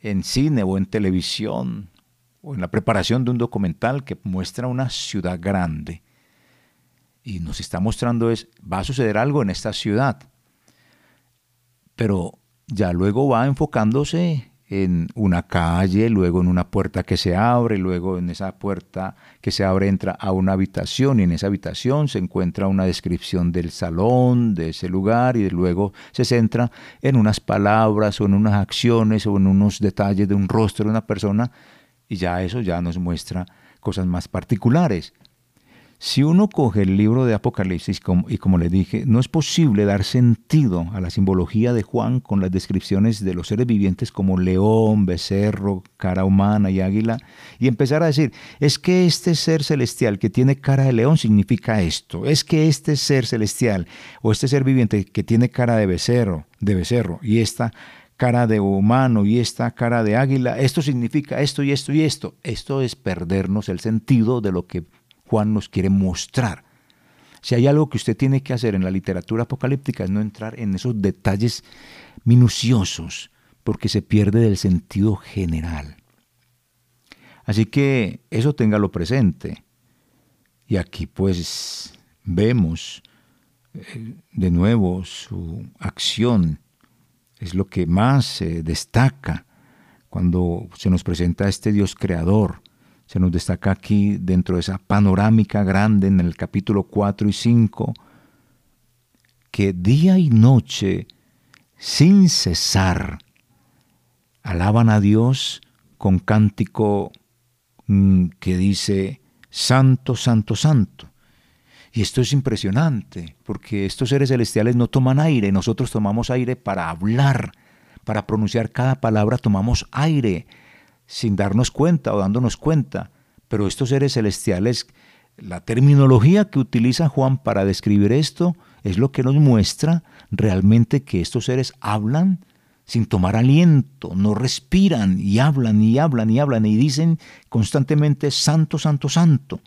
en 0.00 0.22
cine 0.22 0.62
o 0.62 0.78
en 0.78 0.86
televisión 0.86 1.90
o 2.42 2.54
en 2.54 2.60
la 2.60 2.70
preparación 2.70 3.24
de 3.24 3.32
un 3.32 3.38
documental 3.38 4.04
que 4.04 4.18
muestra 4.22 4.68
una 4.68 4.88
ciudad 4.88 5.38
grande 5.40 6.02
y 7.26 7.40
nos 7.40 7.58
está 7.58 7.80
mostrando 7.80 8.30
es, 8.30 8.46
va 8.72 8.78
a 8.78 8.84
suceder 8.84 9.18
algo 9.18 9.42
en 9.42 9.50
esta 9.50 9.72
ciudad. 9.72 10.20
Pero 11.96 12.38
ya 12.68 12.92
luego 12.92 13.28
va 13.28 13.46
enfocándose 13.46 14.52
en 14.68 15.08
una 15.16 15.42
calle, 15.42 16.08
luego 16.08 16.40
en 16.40 16.46
una 16.46 16.70
puerta 16.70 17.02
que 17.02 17.16
se 17.16 17.34
abre, 17.34 17.78
luego 17.78 18.16
en 18.16 18.30
esa 18.30 18.60
puerta 18.60 19.16
que 19.40 19.50
se 19.50 19.64
abre 19.64 19.88
entra 19.88 20.12
a 20.12 20.30
una 20.30 20.52
habitación 20.52 21.18
y 21.18 21.24
en 21.24 21.32
esa 21.32 21.48
habitación 21.48 22.06
se 22.06 22.20
encuentra 22.20 22.68
una 22.68 22.84
descripción 22.84 23.50
del 23.50 23.72
salón, 23.72 24.54
de 24.54 24.68
ese 24.68 24.88
lugar 24.88 25.36
y 25.36 25.50
luego 25.50 25.92
se 26.12 26.24
centra 26.24 26.70
en 27.02 27.16
unas 27.16 27.40
palabras 27.40 28.20
o 28.20 28.26
en 28.26 28.34
unas 28.34 28.54
acciones 28.54 29.26
o 29.26 29.36
en 29.36 29.48
unos 29.48 29.80
detalles 29.80 30.28
de 30.28 30.34
un 30.36 30.48
rostro 30.48 30.84
de 30.84 30.90
una 30.90 31.06
persona 31.08 31.50
y 32.08 32.16
ya 32.16 32.40
eso 32.44 32.60
ya 32.60 32.80
nos 32.80 32.98
muestra 32.98 33.46
cosas 33.80 34.06
más 34.06 34.28
particulares. 34.28 35.12
Si 35.98 36.22
uno 36.22 36.48
coge 36.48 36.82
el 36.82 36.98
libro 36.98 37.24
de 37.24 37.32
Apocalipsis 37.32 38.00
y 38.28 38.36
como 38.36 38.58
le 38.58 38.68
dije, 38.68 39.04
no 39.06 39.18
es 39.18 39.28
posible 39.28 39.86
dar 39.86 40.04
sentido 40.04 40.86
a 40.92 41.00
la 41.00 41.08
simbología 41.08 41.72
de 41.72 41.82
Juan 41.82 42.20
con 42.20 42.40
las 42.42 42.50
descripciones 42.50 43.24
de 43.24 43.32
los 43.32 43.48
seres 43.48 43.66
vivientes 43.66 44.12
como 44.12 44.36
león, 44.36 45.06
becerro, 45.06 45.82
cara 45.96 46.26
humana 46.26 46.70
y 46.70 46.82
águila, 46.82 47.16
y 47.58 47.66
empezar 47.66 48.02
a 48.02 48.06
decir, 48.06 48.32
es 48.60 48.78
que 48.78 49.06
este 49.06 49.34
ser 49.34 49.64
celestial 49.64 50.18
que 50.18 50.28
tiene 50.28 50.56
cara 50.56 50.84
de 50.84 50.92
león 50.92 51.16
significa 51.16 51.80
esto, 51.80 52.26
es 52.26 52.44
que 52.44 52.68
este 52.68 52.96
ser 52.96 53.24
celestial 53.24 53.86
o 54.20 54.32
este 54.32 54.48
ser 54.48 54.64
viviente 54.64 55.06
que 55.06 55.24
tiene 55.24 55.48
cara 55.48 55.76
de 55.76 55.86
becerro, 55.86 56.44
de 56.60 56.74
becerro 56.74 57.20
y 57.22 57.38
esta 57.38 57.72
cara 58.18 58.46
de 58.46 58.60
humano 58.60 59.24
y 59.24 59.38
esta 59.38 59.70
cara 59.70 60.02
de 60.02 60.16
águila, 60.16 60.58
esto 60.58 60.82
significa 60.82 61.40
esto 61.40 61.62
y 61.62 61.72
esto 61.72 61.92
y 61.92 62.02
esto. 62.02 62.34
Esto 62.42 62.80
es 62.82 62.96
perdernos 62.96 63.68
el 63.68 63.80
sentido 63.80 64.40
de 64.40 64.52
lo 64.52 64.66
que 64.66 64.84
Juan 65.28 65.52
nos 65.52 65.68
quiere 65.68 65.90
mostrar. 65.90 66.64
Si 67.42 67.54
hay 67.54 67.66
algo 67.66 67.88
que 67.88 67.96
usted 67.96 68.16
tiene 68.16 68.42
que 68.42 68.52
hacer 68.52 68.74
en 68.74 68.84
la 68.84 68.90
literatura 68.90 69.44
apocalíptica 69.44 70.04
es 70.04 70.10
no 70.10 70.20
entrar 70.20 70.58
en 70.58 70.74
esos 70.74 71.00
detalles 71.00 71.62
minuciosos, 72.24 73.30
porque 73.62 73.88
se 73.88 74.02
pierde 74.02 74.40
del 74.40 74.56
sentido 74.56 75.16
general. 75.16 75.96
Así 77.44 77.66
que 77.66 78.20
eso 78.30 78.54
téngalo 78.54 78.90
presente. 78.90 79.64
Y 80.66 80.76
aquí 80.76 81.06
pues 81.06 81.94
vemos 82.24 83.02
eh, 83.74 84.16
de 84.32 84.50
nuevo 84.50 85.04
su 85.04 85.64
acción. 85.78 86.60
Es 87.38 87.54
lo 87.54 87.66
que 87.66 87.86
más 87.86 88.26
se 88.26 88.62
destaca 88.62 89.46
cuando 90.08 90.68
se 90.76 90.90
nos 90.90 91.04
presenta 91.04 91.48
este 91.48 91.72
Dios 91.72 91.94
creador, 91.94 92.62
se 93.06 93.20
nos 93.20 93.30
destaca 93.30 93.70
aquí 93.70 94.18
dentro 94.18 94.56
de 94.56 94.60
esa 94.60 94.78
panorámica 94.78 95.62
grande 95.62 96.08
en 96.08 96.20
el 96.20 96.36
capítulo 96.36 96.84
4 96.84 97.28
y 97.28 97.32
5, 97.32 97.94
que 99.50 99.72
día 99.72 100.18
y 100.18 100.28
noche, 100.28 101.06
sin 101.78 102.28
cesar, 102.28 103.18
alaban 104.42 104.90
a 104.90 105.00
Dios 105.00 105.60
con 105.98 106.18
cántico 106.18 107.12
mm, 107.86 108.26
que 108.40 108.56
dice, 108.56 109.20
Santo, 109.50 110.16
Santo, 110.16 110.56
Santo. 110.56 111.10
Y 111.92 112.02
esto 112.02 112.20
es 112.20 112.32
impresionante, 112.32 113.36
porque 113.44 113.86
estos 113.86 114.10
seres 114.10 114.28
celestiales 114.28 114.76
no 114.76 114.88
toman 114.88 115.20
aire, 115.20 115.52
nosotros 115.52 115.90
tomamos 115.90 116.30
aire 116.30 116.56
para 116.56 116.90
hablar, 116.90 117.52
para 118.04 118.26
pronunciar 118.26 118.70
cada 118.70 119.00
palabra 119.00 119.38
tomamos 119.38 119.86
aire 119.92 120.46
sin 121.06 121.36
darnos 121.36 121.70
cuenta 121.70 122.14
o 122.14 122.18
dándonos 122.18 122.56
cuenta, 122.56 123.10
pero 123.48 123.66
estos 123.66 123.90
seres 123.90 124.14
celestiales, 124.14 124.86
la 125.36 125.60
terminología 125.60 126.50
que 126.50 126.58
utiliza 126.58 127.08
Juan 127.08 127.38
para 127.38 127.64
describir 127.64 128.12
esto 128.12 128.56
es 128.82 128.98
lo 128.98 129.12
que 129.12 129.22
nos 129.22 129.34
muestra 129.34 130.02
realmente 130.30 131.02
que 131.02 131.20
estos 131.20 131.44
seres 131.46 131.72
hablan 131.80 132.44
sin 132.84 133.06
tomar 133.06 133.34
aliento, 133.34 134.14
no 134.14 134.34
respiran 134.34 135.18
y 135.20 135.40
hablan 135.40 135.82
y 135.82 135.98
hablan 135.98 136.30
y 136.30 136.38
hablan 136.38 136.66
y 136.66 136.76
dicen 136.76 137.18
constantemente 137.48 138.30
santo, 138.30 138.78
santo, 138.78 139.08
santo. 139.08 139.60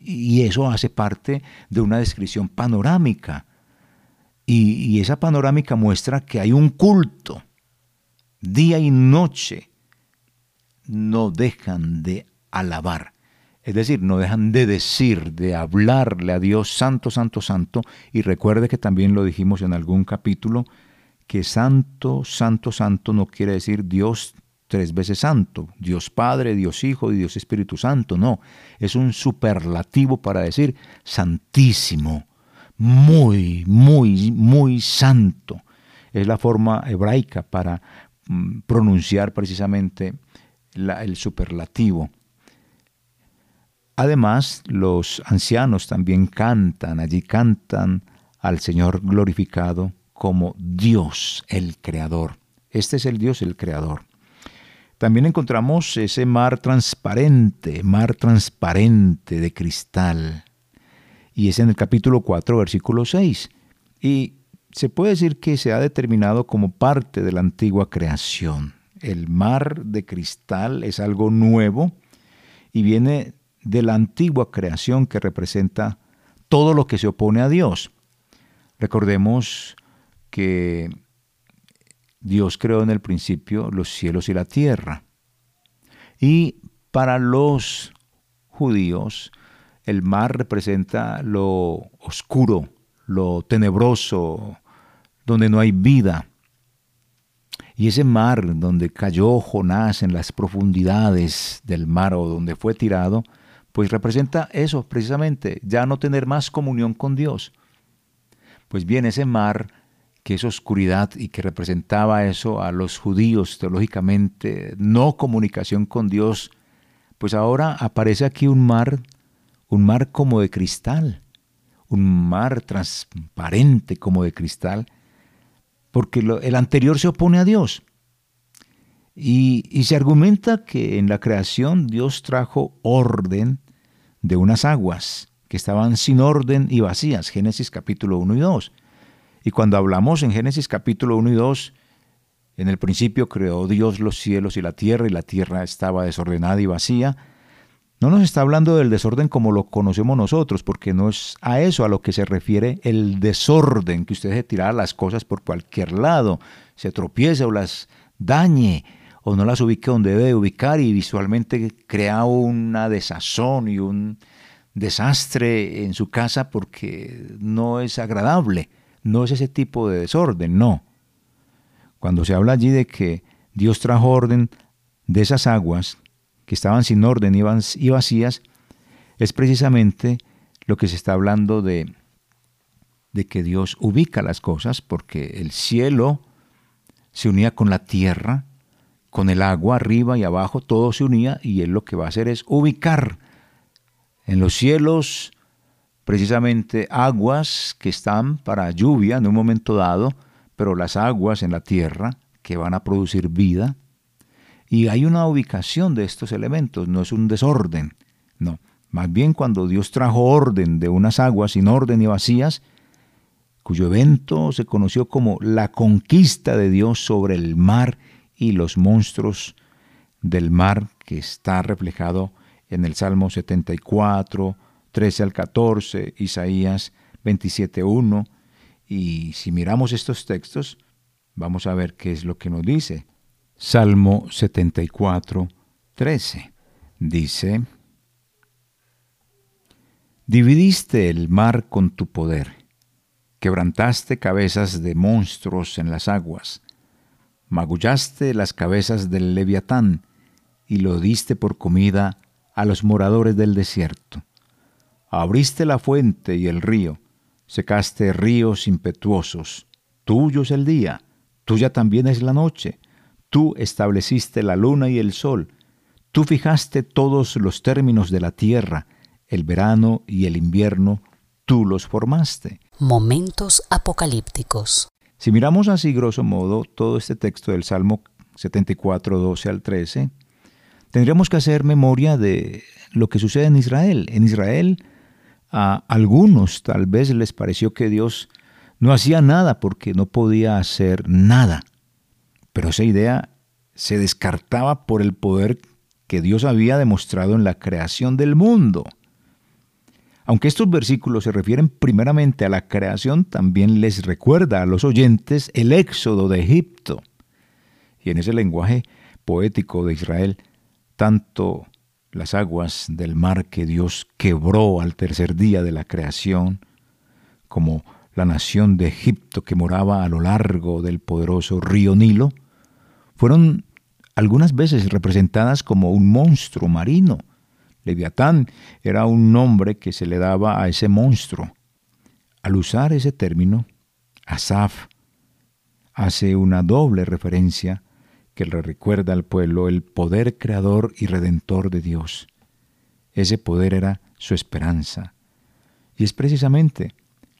Y 0.00 0.42
eso 0.42 0.68
hace 0.68 0.90
parte 0.90 1.42
de 1.70 1.80
una 1.80 1.98
descripción 1.98 2.48
panorámica. 2.48 3.46
Y, 4.44 4.72
y 4.84 5.00
esa 5.00 5.20
panorámica 5.20 5.76
muestra 5.76 6.24
que 6.24 6.40
hay 6.40 6.50
un 6.50 6.70
culto 6.70 7.44
día 8.40 8.80
y 8.80 8.90
noche 8.90 9.71
no 10.86 11.30
dejan 11.30 12.02
de 12.02 12.26
alabar. 12.50 13.12
Es 13.62 13.74
decir, 13.74 14.02
no 14.02 14.18
dejan 14.18 14.50
de 14.50 14.66
decir, 14.66 15.32
de 15.32 15.54
hablarle 15.54 16.32
a 16.32 16.40
Dios 16.40 16.72
santo, 16.72 17.10
santo, 17.10 17.40
santo. 17.40 17.82
Y 18.12 18.22
recuerde 18.22 18.68
que 18.68 18.78
también 18.78 19.14
lo 19.14 19.24
dijimos 19.24 19.62
en 19.62 19.72
algún 19.72 20.04
capítulo, 20.04 20.64
que 21.26 21.44
santo, 21.44 22.24
santo, 22.24 22.72
santo 22.72 23.12
no 23.12 23.26
quiere 23.26 23.52
decir 23.52 23.86
Dios 23.86 24.34
tres 24.72 24.94
veces 24.94 25.18
santo, 25.18 25.68
Dios 25.78 26.08
Padre, 26.08 26.54
Dios 26.54 26.82
Hijo 26.82 27.12
y 27.12 27.16
Dios 27.16 27.36
Espíritu 27.36 27.76
Santo, 27.76 28.16
no, 28.16 28.40
es 28.78 28.96
un 28.96 29.12
superlativo 29.12 30.22
para 30.22 30.40
decir 30.40 30.74
santísimo, 31.04 32.26
muy, 32.78 33.64
muy, 33.66 34.32
muy 34.32 34.80
santo. 34.80 35.62
Es 36.12 36.26
la 36.26 36.38
forma 36.38 36.82
hebraica 36.86 37.42
para 37.42 37.82
mm, 38.26 38.60
pronunciar 38.66 39.34
precisamente 39.34 40.14
el 40.74 41.16
superlativo. 41.16 42.10
Además, 43.96 44.62
los 44.66 45.22
ancianos 45.26 45.86
también 45.86 46.26
cantan, 46.26 47.00
allí 47.00 47.22
cantan 47.22 48.04
al 48.38 48.58
Señor 48.58 49.00
glorificado 49.02 49.92
como 50.12 50.54
Dios 50.58 51.44
el 51.48 51.76
Creador. 51.78 52.38
Este 52.70 52.96
es 52.96 53.06
el 53.06 53.18
Dios 53.18 53.42
el 53.42 53.56
Creador. 53.56 54.04
También 54.98 55.26
encontramos 55.26 55.96
ese 55.96 56.24
mar 56.26 56.58
transparente, 56.58 57.82
mar 57.82 58.14
transparente 58.14 59.40
de 59.40 59.52
cristal. 59.52 60.44
Y 61.34 61.48
es 61.48 61.58
en 61.58 61.68
el 61.68 61.76
capítulo 61.76 62.20
4, 62.22 62.56
versículo 62.56 63.04
6. 63.04 63.50
Y 64.00 64.34
se 64.70 64.88
puede 64.88 65.10
decir 65.10 65.38
que 65.38 65.56
se 65.56 65.72
ha 65.72 65.80
determinado 65.80 66.46
como 66.46 66.72
parte 66.72 67.20
de 67.20 67.32
la 67.32 67.40
antigua 67.40 67.90
creación 67.90 68.81
el 69.02 69.28
mar 69.28 69.84
de 69.84 70.04
cristal 70.04 70.84
es 70.84 71.00
algo 71.00 71.30
nuevo 71.30 71.92
y 72.72 72.82
viene 72.82 73.34
de 73.62 73.82
la 73.82 73.94
antigua 73.94 74.50
creación 74.50 75.06
que 75.06 75.20
representa 75.20 75.98
todo 76.48 76.74
lo 76.74 76.86
que 76.86 76.98
se 76.98 77.06
opone 77.06 77.40
a 77.40 77.48
Dios. 77.48 77.92
Recordemos 78.78 79.76
que 80.30 80.90
Dios 82.20 82.58
creó 82.58 82.82
en 82.82 82.90
el 82.90 83.00
principio 83.00 83.70
los 83.70 83.88
cielos 83.88 84.28
y 84.28 84.34
la 84.34 84.44
tierra. 84.44 85.04
Y 86.20 86.60
para 86.90 87.18
los 87.18 87.92
judíos, 88.48 89.32
el 89.84 90.02
mar 90.02 90.36
representa 90.36 91.22
lo 91.22 91.90
oscuro, 91.98 92.68
lo 93.06 93.42
tenebroso, 93.42 94.58
donde 95.26 95.48
no 95.48 95.58
hay 95.58 95.72
vida. 95.72 96.28
Y 97.82 97.88
ese 97.88 98.04
mar 98.04 98.60
donde 98.60 98.90
cayó 98.90 99.40
Jonás 99.40 100.04
en 100.04 100.12
las 100.12 100.30
profundidades 100.30 101.62
del 101.64 101.88
mar 101.88 102.14
o 102.14 102.28
donde 102.28 102.54
fue 102.54 102.74
tirado, 102.74 103.24
pues 103.72 103.90
representa 103.90 104.48
eso 104.52 104.84
precisamente, 104.88 105.58
ya 105.64 105.84
no 105.84 105.98
tener 105.98 106.26
más 106.26 106.52
comunión 106.52 106.94
con 106.94 107.16
Dios. 107.16 107.52
Pues 108.68 108.86
bien, 108.86 109.04
ese 109.04 109.24
mar 109.24 109.66
que 110.22 110.34
es 110.34 110.44
oscuridad 110.44 111.10
y 111.16 111.26
que 111.26 111.42
representaba 111.42 112.24
eso 112.24 112.62
a 112.62 112.70
los 112.70 112.98
judíos 112.98 113.58
teológicamente, 113.58 114.74
no 114.78 115.16
comunicación 115.16 115.84
con 115.84 116.06
Dios, 116.06 116.52
pues 117.18 117.34
ahora 117.34 117.74
aparece 117.74 118.24
aquí 118.24 118.46
un 118.46 118.64
mar, 118.64 119.00
un 119.66 119.84
mar 119.84 120.12
como 120.12 120.40
de 120.40 120.50
cristal, 120.50 121.20
un 121.88 122.28
mar 122.28 122.60
transparente 122.60 123.96
como 123.96 124.22
de 124.22 124.32
cristal, 124.32 124.86
porque 125.92 126.20
el 126.20 126.54
anterior 126.56 126.98
se 126.98 127.08
opone 127.08 127.38
a 127.38 127.44
Dios. 127.44 127.84
Y, 129.14 129.64
y, 129.70 129.84
se 129.84 129.94
argumenta 129.94 130.64
que 130.64 130.98
en 130.98 131.06
la 131.08 131.20
creación 131.20 131.86
Dios 131.86 132.22
trajo 132.22 132.78
orden 132.82 133.60
de 134.22 134.36
unas 134.36 134.64
aguas 134.64 135.28
que 135.48 135.58
estaban 135.58 135.98
sin 135.98 136.18
orden 136.20 136.66
y 136.70 136.80
vacías, 136.80 137.28
Génesis 137.28 137.70
capítulo 137.70 138.16
1 138.18 138.36
y 138.36 138.40
2. 138.40 138.72
Y 139.44 139.50
cuando 139.50 139.76
hablamos 139.76 140.22
en 140.22 140.32
Génesis 140.32 140.66
capítulo 140.66 141.18
1 141.18 141.30
y 141.30 141.34
2, 141.34 141.74
en 142.56 142.68
el 142.68 142.78
principio 142.78 143.28
creó 143.28 143.66
Dios 143.66 144.00
los 144.00 144.18
cielos 144.18 144.56
y 144.56 144.62
la 144.62 144.72
tierra 144.72 145.06
y 145.06 145.10
la 145.10 145.22
tierra 145.22 145.62
estaba 145.62 146.04
desordenada 146.04 146.60
y 146.60 146.66
vacía, 146.66 147.16
no 148.02 148.10
nos 148.10 148.22
está 148.22 148.40
hablando 148.40 148.76
del 148.76 148.90
desorden 148.90 149.28
como 149.28 149.52
lo 149.52 149.64
conocemos 149.64 150.16
nosotros, 150.16 150.64
porque 150.64 150.92
no 150.92 151.08
es 151.08 151.36
a 151.40 151.60
eso 151.60 151.84
a 151.84 151.88
lo 151.88 152.02
que 152.02 152.12
se 152.12 152.24
refiere 152.24 152.80
el 152.82 153.20
desorden, 153.20 154.04
que 154.04 154.14
usted 154.14 154.30
se 154.30 154.42
tira 154.42 154.72
las 154.72 154.92
cosas 154.92 155.24
por 155.24 155.42
cualquier 155.42 155.92
lado, 155.92 156.40
se 156.74 156.90
tropiece 156.90 157.44
o 157.44 157.52
las 157.52 157.88
dañe 158.18 158.84
o 159.22 159.36
no 159.36 159.44
las 159.44 159.60
ubique 159.60 159.88
donde 159.88 160.16
debe 160.16 160.34
ubicar 160.34 160.80
y 160.80 160.92
visualmente 160.92 161.72
crea 161.86 162.24
una 162.24 162.88
desazón 162.88 163.68
y 163.68 163.78
un 163.78 164.18
desastre 164.74 165.84
en 165.84 165.94
su 165.94 166.10
casa 166.10 166.50
porque 166.50 167.24
no 167.38 167.80
es 167.80 168.00
agradable, 168.00 168.68
no 169.04 169.22
es 169.22 169.30
ese 169.30 169.46
tipo 169.46 169.88
de 169.88 170.00
desorden, 170.00 170.58
no. 170.58 170.82
Cuando 172.00 172.24
se 172.24 172.34
habla 172.34 172.54
allí 172.54 172.70
de 172.70 172.84
que 172.84 173.22
Dios 173.54 173.78
trajo 173.78 174.08
orden 174.08 174.50
de 175.06 175.20
esas 175.20 175.46
aguas, 175.46 175.98
que 176.46 176.54
estaban 176.54 176.84
sin 176.84 177.04
orden 177.04 177.34
y 177.34 177.90
vacías, 177.90 178.42
es 179.18 179.32
precisamente 179.32 180.18
lo 180.66 180.76
que 180.76 180.88
se 180.88 180.96
está 180.96 181.12
hablando 181.12 181.62
de, 181.62 181.94
de 183.12 183.26
que 183.26 183.42
Dios 183.42 183.76
ubica 183.80 184.22
las 184.22 184.40
cosas, 184.40 184.80
porque 184.80 185.38
el 185.40 185.50
cielo 185.50 186.20
se 187.12 187.28
unía 187.28 187.54
con 187.54 187.70
la 187.70 187.80
tierra, 187.80 188.46
con 189.10 189.28
el 189.28 189.42
agua 189.42 189.76
arriba 189.76 190.16
y 190.16 190.24
abajo, 190.24 190.60
todo 190.60 190.92
se 190.92 191.04
unía 191.04 191.38
y 191.42 191.60
Él 191.60 191.70
lo 191.70 191.84
que 191.84 191.96
va 191.96 192.06
a 192.06 192.08
hacer 192.08 192.28
es 192.28 192.44
ubicar 192.46 193.18
En 194.24 194.38
los 194.38 194.54
cielos, 194.54 195.32
precisamente 196.04 196.86
aguas 196.90 197.76
que 197.78 197.88
están 197.88 198.38
para 198.38 198.70
lluvia 198.70 199.16
en 199.16 199.26
un 199.26 199.34
momento 199.34 199.74
dado, 199.74 200.14
pero 200.56 200.74
las 200.74 200.96
aguas 200.96 201.42
en 201.42 201.50
la 201.50 201.60
tierra 201.60 202.16
que 202.40 202.56
van 202.56 202.72
a 202.72 202.84
producir 202.84 203.28
vida. 203.28 203.76
Y 204.72 204.88
hay 204.88 205.04
una 205.04 205.26
ubicación 205.26 205.94
de 205.94 206.04
estos 206.04 206.32
elementos, 206.32 206.88
no 206.88 207.02
es 207.02 207.12
un 207.12 207.28
desorden, 207.28 207.92
no. 208.38 208.58
Más 208.90 209.12
bien 209.12 209.34
cuando 209.34 209.68
Dios 209.68 209.90
trajo 209.90 210.22
orden 210.22 210.78
de 210.78 210.88
unas 210.88 211.20
aguas 211.20 211.52
sin 211.52 211.68
orden 211.68 212.00
y 212.00 212.06
vacías, 212.06 212.62
cuyo 213.62 213.84
evento 213.88 214.50
se 214.50 214.64
conoció 214.64 215.08
como 215.08 215.36
la 215.42 215.70
conquista 215.70 216.56
de 216.56 216.70
Dios 216.70 217.04
sobre 217.04 217.34
el 217.34 217.54
mar 217.54 217.98
y 218.34 218.52
los 218.52 218.78
monstruos 218.78 219.56
del 220.22 220.50
mar, 220.50 220.88
que 221.04 221.18
está 221.18 221.60
reflejado 221.60 222.32
en 222.70 222.86
el 222.86 222.94
Salmo 222.94 223.28
74, 223.28 224.56
13 224.90 225.22
al 225.22 225.34
14, 225.34 226.14
Isaías 226.16 226.94
27, 227.24 227.84
1. 227.84 228.24
Y 228.88 229.34
si 229.34 229.52
miramos 229.52 229.92
estos 229.92 230.24
textos, 230.24 230.78
vamos 231.34 231.66
a 231.66 231.74
ver 231.74 231.92
qué 231.92 232.10
es 232.10 232.24
lo 232.24 232.38
que 232.38 232.48
nos 232.48 232.62
dice. 232.62 233.04
Salmo 233.64 234.26
74, 234.28 235.46
13. 235.94 236.52
Dice, 236.98 237.62
Dividiste 240.26 241.08
el 241.08 241.28
mar 241.28 241.68
con 241.68 241.90
tu 241.90 242.08
poder, 242.08 242.66
quebrantaste 243.38 244.18
cabezas 244.18 244.82
de 244.82 244.96
monstruos 244.96 245.78
en 245.78 245.92
las 245.92 246.08
aguas, 246.08 246.62
magullaste 247.48 248.34
las 248.34 248.52
cabezas 248.52 249.10
del 249.10 249.36
leviatán 249.36 250.04
y 250.66 250.78
lo 250.78 250.98
diste 250.98 251.36
por 251.36 251.56
comida 251.56 252.18
a 252.56 252.64
los 252.64 252.82
moradores 252.82 253.36
del 253.36 253.54
desierto. 253.54 254.24
Abriste 255.08 255.66
la 255.66 255.78
fuente 255.78 256.34
y 256.34 256.48
el 256.48 256.62
río, 256.62 256.98
secaste 257.46 258.12
ríos 258.12 258.66
impetuosos. 258.66 259.68
Tuyo 260.02 260.42
es 260.42 260.50
el 260.50 260.64
día, 260.64 261.00
tuya 261.44 261.72
también 261.72 262.08
es 262.08 262.22
la 262.22 262.32
noche. 262.32 262.80
Tú 263.32 263.54
estableciste 263.56 264.42
la 264.42 264.56
luna 264.56 264.90
y 264.90 264.98
el 264.98 265.14
sol. 265.14 265.48
Tú 266.10 266.24
fijaste 266.24 266.82
todos 266.82 267.36
los 267.36 267.62
términos 267.62 268.10
de 268.10 268.20
la 268.20 268.30
tierra, 268.30 268.86
el 269.26 269.42
verano 269.42 270.02
y 270.06 270.26
el 270.26 270.36
invierno, 270.36 271.00
tú 271.46 271.64
los 271.64 271.86
formaste. 271.86 272.60
Momentos 272.78 273.62
apocalípticos. 273.70 274.88
Si 275.16 275.32
miramos 275.32 275.68
así, 275.68 275.94
grosso 275.94 276.22
modo, 276.22 276.64
todo 276.64 276.98
este 276.98 277.16
texto 277.16 277.52
del 277.52 277.64
Salmo 277.64 278.02
74, 278.36 279.18
12 279.18 279.48
al 279.48 279.62
13, 279.62 280.10
tendríamos 280.90 281.30
que 281.30 281.38
hacer 281.38 281.64
memoria 281.64 282.18
de 282.18 282.62
lo 282.90 283.08
que 283.08 283.18
sucede 283.18 283.46
en 283.46 283.56
Israel. 283.56 284.08
En 284.10 284.24
Israel, 284.24 284.76
a 285.50 285.84
algunos 285.88 286.62
tal 286.62 286.84
vez 286.84 287.08
les 287.14 287.32
pareció 287.32 287.72
que 287.72 287.88
Dios 287.88 288.28
no 288.78 288.92
hacía 288.92 289.22
nada 289.22 289.58
porque 289.58 289.94
no 289.94 290.04
podía 290.04 290.58
hacer 290.58 291.08
nada. 291.08 291.62
Pero 292.52 292.68
esa 292.68 292.84
idea 292.84 293.30
se 293.74 293.98
descartaba 293.98 294.86
por 294.86 295.02
el 295.02 295.14
poder 295.14 295.58
que 296.06 296.20
Dios 296.20 296.44
había 296.44 296.76
demostrado 296.76 297.34
en 297.34 297.44
la 297.44 297.58
creación 297.58 298.16
del 298.16 298.36
mundo. 298.36 298.84
Aunque 300.24 300.48
estos 300.48 300.68
versículos 300.70 301.24
se 301.24 301.32
refieren 301.32 301.68
primeramente 301.68 302.44
a 302.44 302.48
la 302.48 302.68
creación, 302.68 303.24
también 303.24 303.80
les 303.80 304.04
recuerda 304.04 304.62
a 304.62 304.66
los 304.66 304.84
oyentes 304.84 305.50
el 305.54 305.72
éxodo 305.72 306.28
de 306.28 306.40
Egipto. 306.40 307.02
Y 307.98 308.10
en 308.10 308.18
ese 308.18 308.32
lenguaje 308.32 308.82
poético 309.24 309.84
de 309.84 309.94
Israel, 309.94 310.38
tanto 310.96 311.66
las 312.12 312.34
aguas 312.34 312.86
del 312.88 313.16
mar 313.16 313.46
que 313.46 313.66
Dios 313.66 314.06
quebró 314.16 314.80
al 314.80 314.94
tercer 314.96 315.34
día 315.34 315.62
de 315.62 315.72
la 315.72 315.84
creación, 315.84 316.60
como 317.48 317.84
la 318.14 318.24
nación 318.24 318.76
de 318.76 318.88
Egipto 318.88 319.42
que 319.42 319.54
moraba 319.54 320.04
a 320.04 320.08
lo 320.08 320.20
largo 320.20 320.82
del 320.82 321.00
poderoso 321.00 321.60
río 321.60 321.96
Nilo, 321.96 322.28
fueron 323.22 323.64
algunas 324.16 324.52
veces 324.52 324.88
representadas 324.88 325.62
como 325.62 325.92
un 325.92 326.10
monstruo 326.10 326.68
marino, 326.68 327.18
Leviatán 327.84 328.48
era 328.82 329.06
un 329.06 329.30
nombre 329.30 329.78
que 329.78 329.92
se 329.92 330.06
le 330.06 330.18
daba 330.18 330.60
a 330.60 330.66
ese 330.66 330.88
monstruo. 330.88 331.52
Al 332.42 332.56
usar 332.56 332.92
ese 332.92 333.12
término, 333.12 333.64
Asaf 334.26 334.88
hace 335.94 336.34
una 336.34 336.64
doble 336.64 337.04
referencia 337.04 337.84
que 338.34 338.44
le 338.44 338.60
recuerda 338.60 339.12
al 339.12 339.22
pueblo 339.22 339.68
el 339.68 339.84
poder 339.84 340.36
creador 340.36 340.92
y 340.98 341.06
redentor 341.06 341.70
de 341.70 341.80
Dios. 341.80 342.26
Ese 343.12 343.38
poder 343.38 343.72
era 343.72 344.00
su 344.18 344.34
esperanza. 344.34 345.14
Y 345.96 346.02
es 346.02 346.12
precisamente 346.12 346.92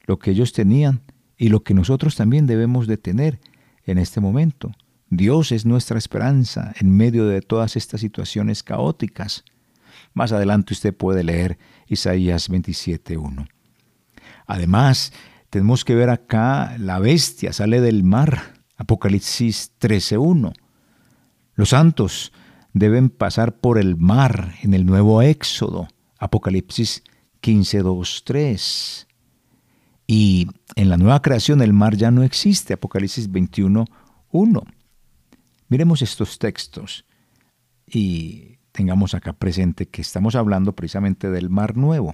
lo 0.05 0.17
que 0.17 0.31
ellos 0.31 0.53
tenían 0.53 1.01
y 1.35 1.49
lo 1.49 1.61
que 1.61 1.73
nosotros 1.73 2.15
también 2.15 2.47
debemos 2.47 2.87
de 2.87 2.95
tener 2.95 3.41
en 3.85 3.97
este 3.97 4.21
momento. 4.21 4.71
Dios 5.17 5.51
es 5.51 5.65
nuestra 5.65 5.97
esperanza 5.97 6.73
en 6.79 6.95
medio 6.95 7.27
de 7.27 7.41
todas 7.41 7.75
estas 7.75 8.01
situaciones 8.01 8.63
caóticas. 8.63 9.43
Más 10.13 10.31
adelante 10.31 10.73
usted 10.73 10.95
puede 10.95 11.23
leer 11.23 11.57
Isaías 11.87 12.49
27.1. 12.49 13.47
Además, 14.47 15.13
tenemos 15.49 15.85
que 15.85 15.95
ver 15.95 16.09
acá 16.09 16.75
la 16.79 16.99
bestia 16.99 17.53
sale 17.53 17.79
del 17.79 18.03
mar, 18.03 18.55
Apocalipsis 18.77 19.71
13.1. 19.79 20.53
Los 21.53 21.69
santos 21.69 22.33
deben 22.73 23.09
pasar 23.09 23.59
por 23.59 23.77
el 23.77 23.95
mar 23.95 24.55
en 24.63 24.73
el 24.73 24.85
nuevo 24.85 25.21
Éxodo, 25.21 25.87
Apocalipsis 26.17 27.03
15.2.3. 27.41 29.05
Y 30.07 30.47
en 30.75 30.89
la 30.89 30.97
nueva 30.97 31.21
creación 31.21 31.61
el 31.61 31.71
mar 31.71 31.95
ya 31.95 32.09
no 32.09 32.23
existe, 32.23 32.73
Apocalipsis 32.73 33.29
21.1. 33.29 34.63
Miremos 35.73 36.03
estos 36.03 36.37
textos 36.37 37.03
y 37.87 38.59
tengamos 38.71 39.15
acá 39.15 39.33
presente 39.33 39.87
que 39.87 40.03
estamos 40.03 40.35
hablando 40.35 40.75
precisamente 40.75 41.31
del 41.31 41.49
mar 41.49 41.77
nuevo, 41.77 42.13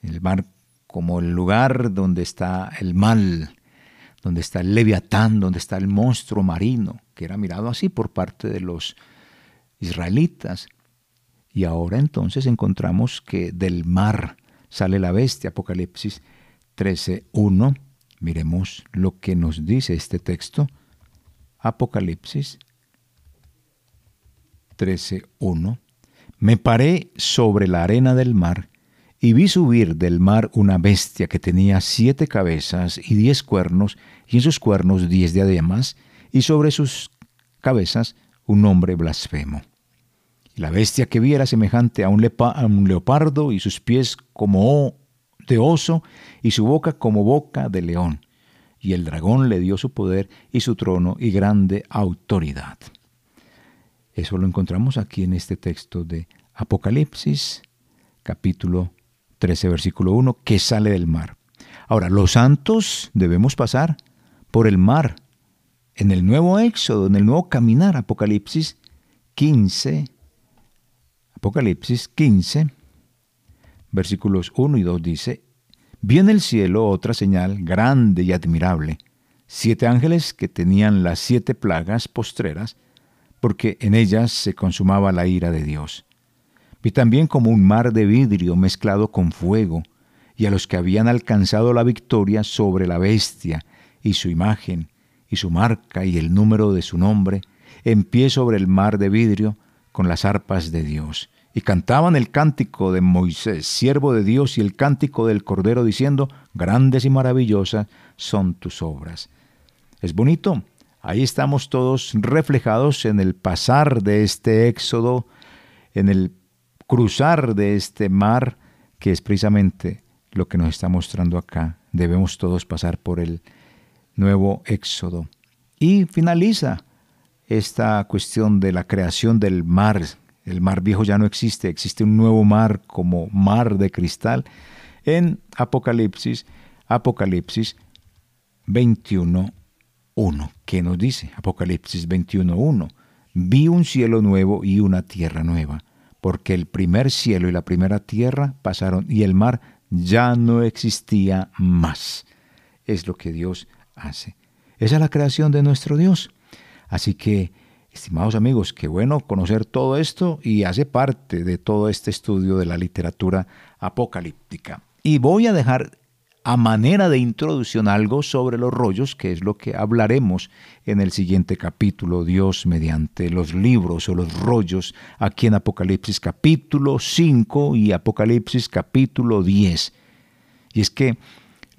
el 0.00 0.22
mar 0.22 0.46
como 0.86 1.20
el 1.20 1.32
lugar 1.32 1.92
donde 1.92 2.22
está 2.22 2.72
el 2.80 2.94
mal, 2.94 3.58
donde 4.22 4.40
está 4.40 4.60
el 4.60 4.74
leviatán, 4.74 5.38
donde 5.38 5.58
está 5.58 5.76
el 5.76 5.86
monstruo 5.86 6.42
marino, 6.42 7.02
que 7.12 7.26
era 7.26 7.36
mirado 7.36 7.68
así 7.68 7.90
por 7.90 8.10
parte 8.14 8.48
de 8.48 8.60
los 8.60 8.96
israelitas. 9.78 10.66
Y 11.52 11.64
ahora 11.64 11.98
entonces 11.98 12.46
encontramos 12.46 13.20
que 13.20 13.52
del 13.52 13.84
mar 13.84 14.38
sale 14.70 14.98
la 14.98 15.12
bestia, 15.12 15.50
Apocalipsis 15.50 16.22
13.1. 16.78 17.78
Miremos 18.20 18.82
lo 18.92 19.20
que 19.20 19.36
nos 19.36 19.66
dice 19.66 19.92
este 19.92 20.18
texto. 20.18 20.68
Apocalipsis 21.62 22.58
13.1, 24.76 25.78
me 26.38 26.56
paré 26.56 27.12
sobre 27.16 27.68
la 27.68 27.84
arena 27.84 28.16
del 28.16 28.34
mar 28.34 28.68
y 29.20 29.32
vi 29.32 29.46
subir 29.46 29.94
del 29.94 30.18
mar 30.18 30.50
una 30.54 30.78
bestia 30.78 31.28
que 31.28 31.38
tenía 31.38 31.80
siete 31.80 32.26
cabezas 32.26 32.98
y 32.98 33.14
diez 33.14 33.44
cuernos, 33.44 33.96
y 34.26 34.38
en 34.38 34.42
sus 34.42 34.58
cuernos 34.58 35.08
diez 35.08 35.32
diademas, 35.32 35.96
y 36.32 36.42
sobre 36.42 36.72
sus 36.72 37.12
cabezas 37.60 38.16
un 38.44 38.64
hombre 38.64 38.96
blasfemo. 38.96 39.62
la 40.56 40.70
bestia 40.70 41.06
que 41.06 41.20
vi 41.20 41.34
era 41.34 41.46
semejante 41.46 42.02
a 42.02 42.08
un, 42.08 42.28
a 42.40 42.66
un 42.66 42.88
leopardo, 42.88 43.52
y 43.52 43.60
sus 43.60 43.78
pies 43.78 44.16
como 44.32 44.96
de 45.46 45.58
oso, 45.58 46.02
y 46.42 46.50
su 46.50 46.66
boca 46.66 46.92
como 46.92 47.22
boca 47.22 47.68
de 47.68 47.82
león. 47.82 48.20
Y 48.82 48.94
el 48.94 49.04
dragón 49.04 49.48
le 49.48 49.60
dio 49.60 49.78
su 49.78 49.92
poder 49.92 50.28
y 50.50 50.60
su 50.60 50.74
trono 50.74 51.16
y 51.16 51.30
grande 51.30 51.84
autoridad. 51.88 52.78
Eso 54.12 54.36
lo 54.36 54.46
encontramos 54.46 54.98
aquí 54.98 55.22
en 55.22 55.34
este 55.34 55.56
texto 55.56 56.02
de 56.02 56.26
Apocalipsis, 56.52 57.62
capítulo 58.24 58.92
13, 59.38 59.68
versículo 59.68 60.12
1, 60.14 60.38
que 60.42 60.58
sale 60.58 60.90
del 60.90 61.06
mar. 61.06 61.36
Ahora, 61.86 62.10
los 62.10 62.32
santos 62.32 63.12
debemos 63.14 63.54
pasar 63.54 63.96
por 64.50 64.66
el 64.66 64.78
mar 64.78 65.14
en 65.94 66.10
el 66.10 66.26
nuevo 66.26 66.58
éxodo, 66.58 67.06
en 67.06 67.14
el 67.14 67.24
nuevo 67.24 67.48
caminar, 67.48 67.96
Apocalipsis 67.96 68.78
15, 69.36 70.06
Apocalipsis 71.34 72.08
15, 72.08 72.66
versículos 73.92 74.52
1 74.56 74.76
y 74.78 74.82
2 74.82 75.02
dice, 75.02 75.42
vi 76.02 76.18
en 76.18 76.28
el 76.28 76.40
cielo 76.40 76.88
otra 76.88 77.14
señal 77.14 77.58
grande 77.60 78.24
y 78.24 78.32
admirable, 78.32 78.98
siete 79.46 79.86
ángeles 79.86 80.34
que 80.34 80.48
tenían 80.48 81.04
las 81.04 81.20
siete 81.20 81.54
plagas 81.54 82.08
postreras, 82.08 82.76
porque 83.40 83.78
en 83.80 83.94
ellas 83.94 84.32
se 84.32 84.54
consumaba 84.54 85.12
la 85.12 85.26
ira 85.26 85.50
de 85.50 85.62
Dios. 85.62 86.04
Vi 86.82 86.90
también 86.90 87.28
como 87.28 87.50
un 87.50 87.64
mar 87.64 87.92
de 87.92 88.04
vidrio 88.04 88.56
mezclado 88.56 89.12
con 89.12 89.30
fuego, 89.30 89.84
y 90.34 90.46
a 90.46 90.50
los 90.50 90.66
que 90.66 90.76
habían 90.76 91.06
alcanzado 91.06 91.72
la 91.72 91.84
victoria 91.84 92.42
sobre 92.42 92.88
la 92.88 92.98
bestia, 92.98 93.64
y 94.02 94.14
su 94.14 94.28
imagen, 94.28 94.88
y 95.28 95.36
su 95.36 95.50
marca, 95.50 96.04
y 96.04 96.18
el 96.18 96.34
número 96.34 96.72
de 96.72 96.82
su 96.82 96.98
nombre, 96.98 97.42
en 97.84 98.02
pie 98.02 98.28
sobre 98.28 98.56
el 98.56 98.66
mar 98.66 98.98
de 98.98 99.08
vidrio, 99.08 99.56
con 99.92 100.08
las 100.08 100.24
arpas 100.24 100.72
de 100.72 100.82
Dios. 100.82 101.30
Y 101.54 101.60
cantaban 101.60 102.16
el 102.16 102.30
cántico 102.30 102.92
de 102.92 103.00
Moisés, 103.00 103.66
siervo 103.66 104.14
de 104.14 104.24
Dios, 104.24 104.56
y 104.56 104.60
el 104.60 104.74
cántico 104.74 105.26
del 105.26 105.44
Cordero, 105.44 105.84
diciendo, 105.84 106.28
grandes 106.54 107.04
y 107.04 107.10
maravillosas 107.10 107.88
son 108.16 108.54
tus 108.54 108.80
obras. 108.82 109.28
Es 110.00 110.14
bonito. 110.14 110.62
Ahí 111.00 111.22
estamos 111.22 111.68
todos 111.68 112.12
reflejados 112.14 113.04
en 113.04 113.20
el 113.20 113.34
pasar 113.34 114.02
de 114.02 114.22
este 114.22 114.68
éxodo, 114.68 115.26
en 115.94 116.08
el 116.08 116.32
cruzar 116.86 117.54
de 117.54 117.74
este 117.74 118.08
mar, 118.08 118.56
que 118.98 119.10
es 119.10 119.20
precisamente 119.20 120.04
lo 120.30 120.48
que 120.48 120.58
nos 120.58 120.68
está 120.68 120.88
mostrando 120.88 121.38
acá. 121.38 121.78
Debemos 121.92 122.38
todos 122.38 122.64
pasar 122.64 122.98
por 122.98 123.20
el 123.20 123.42
nuevo 124.14 124.62
éxodo. 124.66 125.28
Y 125.78 126.04
finaliza 126.06 126.84
esta 127.46 128.02
cuestión 128.04 128.60
de 128.60 128.72
la 128.72 128.84
creación 128.84 129.40
del 129.40 129.64
mar. 129.64 130.02
El 130.44 130.60
mar 130.60 130.82
viejo 130.82 131.04
ya 131.04 131.18
no 131.18 131.26
existe, 131.26 131.68
existe 131.68 132.04
un 132.04 132.16
nuevo 132.16 132.44
mar 132.44 132.82
como 132.86 133.28
mar 133.28 133.78
de 133.78 133.90
cristal 133.90 134.44
en 135.04 135.40
Apocalipsis, 135.56 136.46
Apocalipsis 136.86 137.76
21.1. 138.66 140.50
¿Qué 140.64 140.82
nos 140.82 140.98
dice? 140.98 141.30
Apocalipsis 141.36 142.08
21.1. 142.08 142.88
Vi 143.34 143.68
un 143.68 143.84
cielo 143.84 144.20
nuevo 144.20 144.64
y 144.64 144.80
una 144.80 145.02
tierra 145.02 145.42
nueva, 145.42 145.84
porque 146.20 146.54
el 146.54 146.66
primer 146.66 147.10
cielo 147.10 147.48
y 147.48 147.52
la 147.52 147.64
primera 147.64 147.98
tierra 148.00 148.54
pasaron 148.62 149.06
y 149.08 149.22
el 149.22 149.34
mar 149.34 149.60
ya 149.90 150.34
no 150.36 150.62
existía 150.62 151.50
más. 151.58 152.26
Es 152.84 153.06
lo 153.06 153.14
que 153.14 153.32
Dios 153.32 153.68
hace. 153.94 154.36
Esa 154.78 154.96
es 154.96 155.00
la 155.00 155.08
creación 155.08 155.52
de 155.52 155.62
nuestro 155.62 155.96
Dios. 155.96 156.30
Así 156.88 157.14
que, 157.14 157.52
estimados 157.92 158.34
amigos, 158.34 158.72
qué 158.72 158.88
bueno 158.88 159.20
conocer 159.20 159.64
todo 159.64 159.96
esto 159.96 160.40
y 160.42 160.64
hace 160.64 160.86
parte 160.86 161.44
de 161.44 161.58
todo 161.58 161.88
este 161.88 162.10
estudio 162.10 162.56
de 162.56 162.66
la 162.66 162.78
literatura 162.78 163.46
apocalíptica. 163.78 164.82
Y 165.02 165.18
voy 165.18 165.46
a 165.46 165.52
dejar 165.52 165.98
a 166.44 166.56
manera 166.56 167.08
de 167.08 167.18
introducción 167.18 167.86
algo 167.86 168.22
sobre 168.22 168.58
los 168.58 168.72
rollos, 168.72 169.14
que 169.14 169.30
es 169.30 169.44
lo 169.44 169.56
que 169.56 169.76
hablaremos 169.76 170.50
en 170.84 171.00
el 171.00 171.12
siguiente 171.12 171.56
capítulo, 171.56 172.24
Dios 172.24 172.66
mediante 172.66 173.30
los 173.30 173.54
libros 173.54 174.08
o 174.08 174.14
los 174.14 174.40
rollos, 174.40 174.94
aquí 175.18 175.46
en 175.46 175.54
Apocalipsis 175.54 176.18
capítulo 176.18 176.98
5 176.98 177.76
y 177.76 177.92
Apocalipsis 177.92 178.68
capítulo 178.68 179.42
10. 179.42 179.92
Y 180.72 180.80
es 180.80 180.90
que 180.90 181.16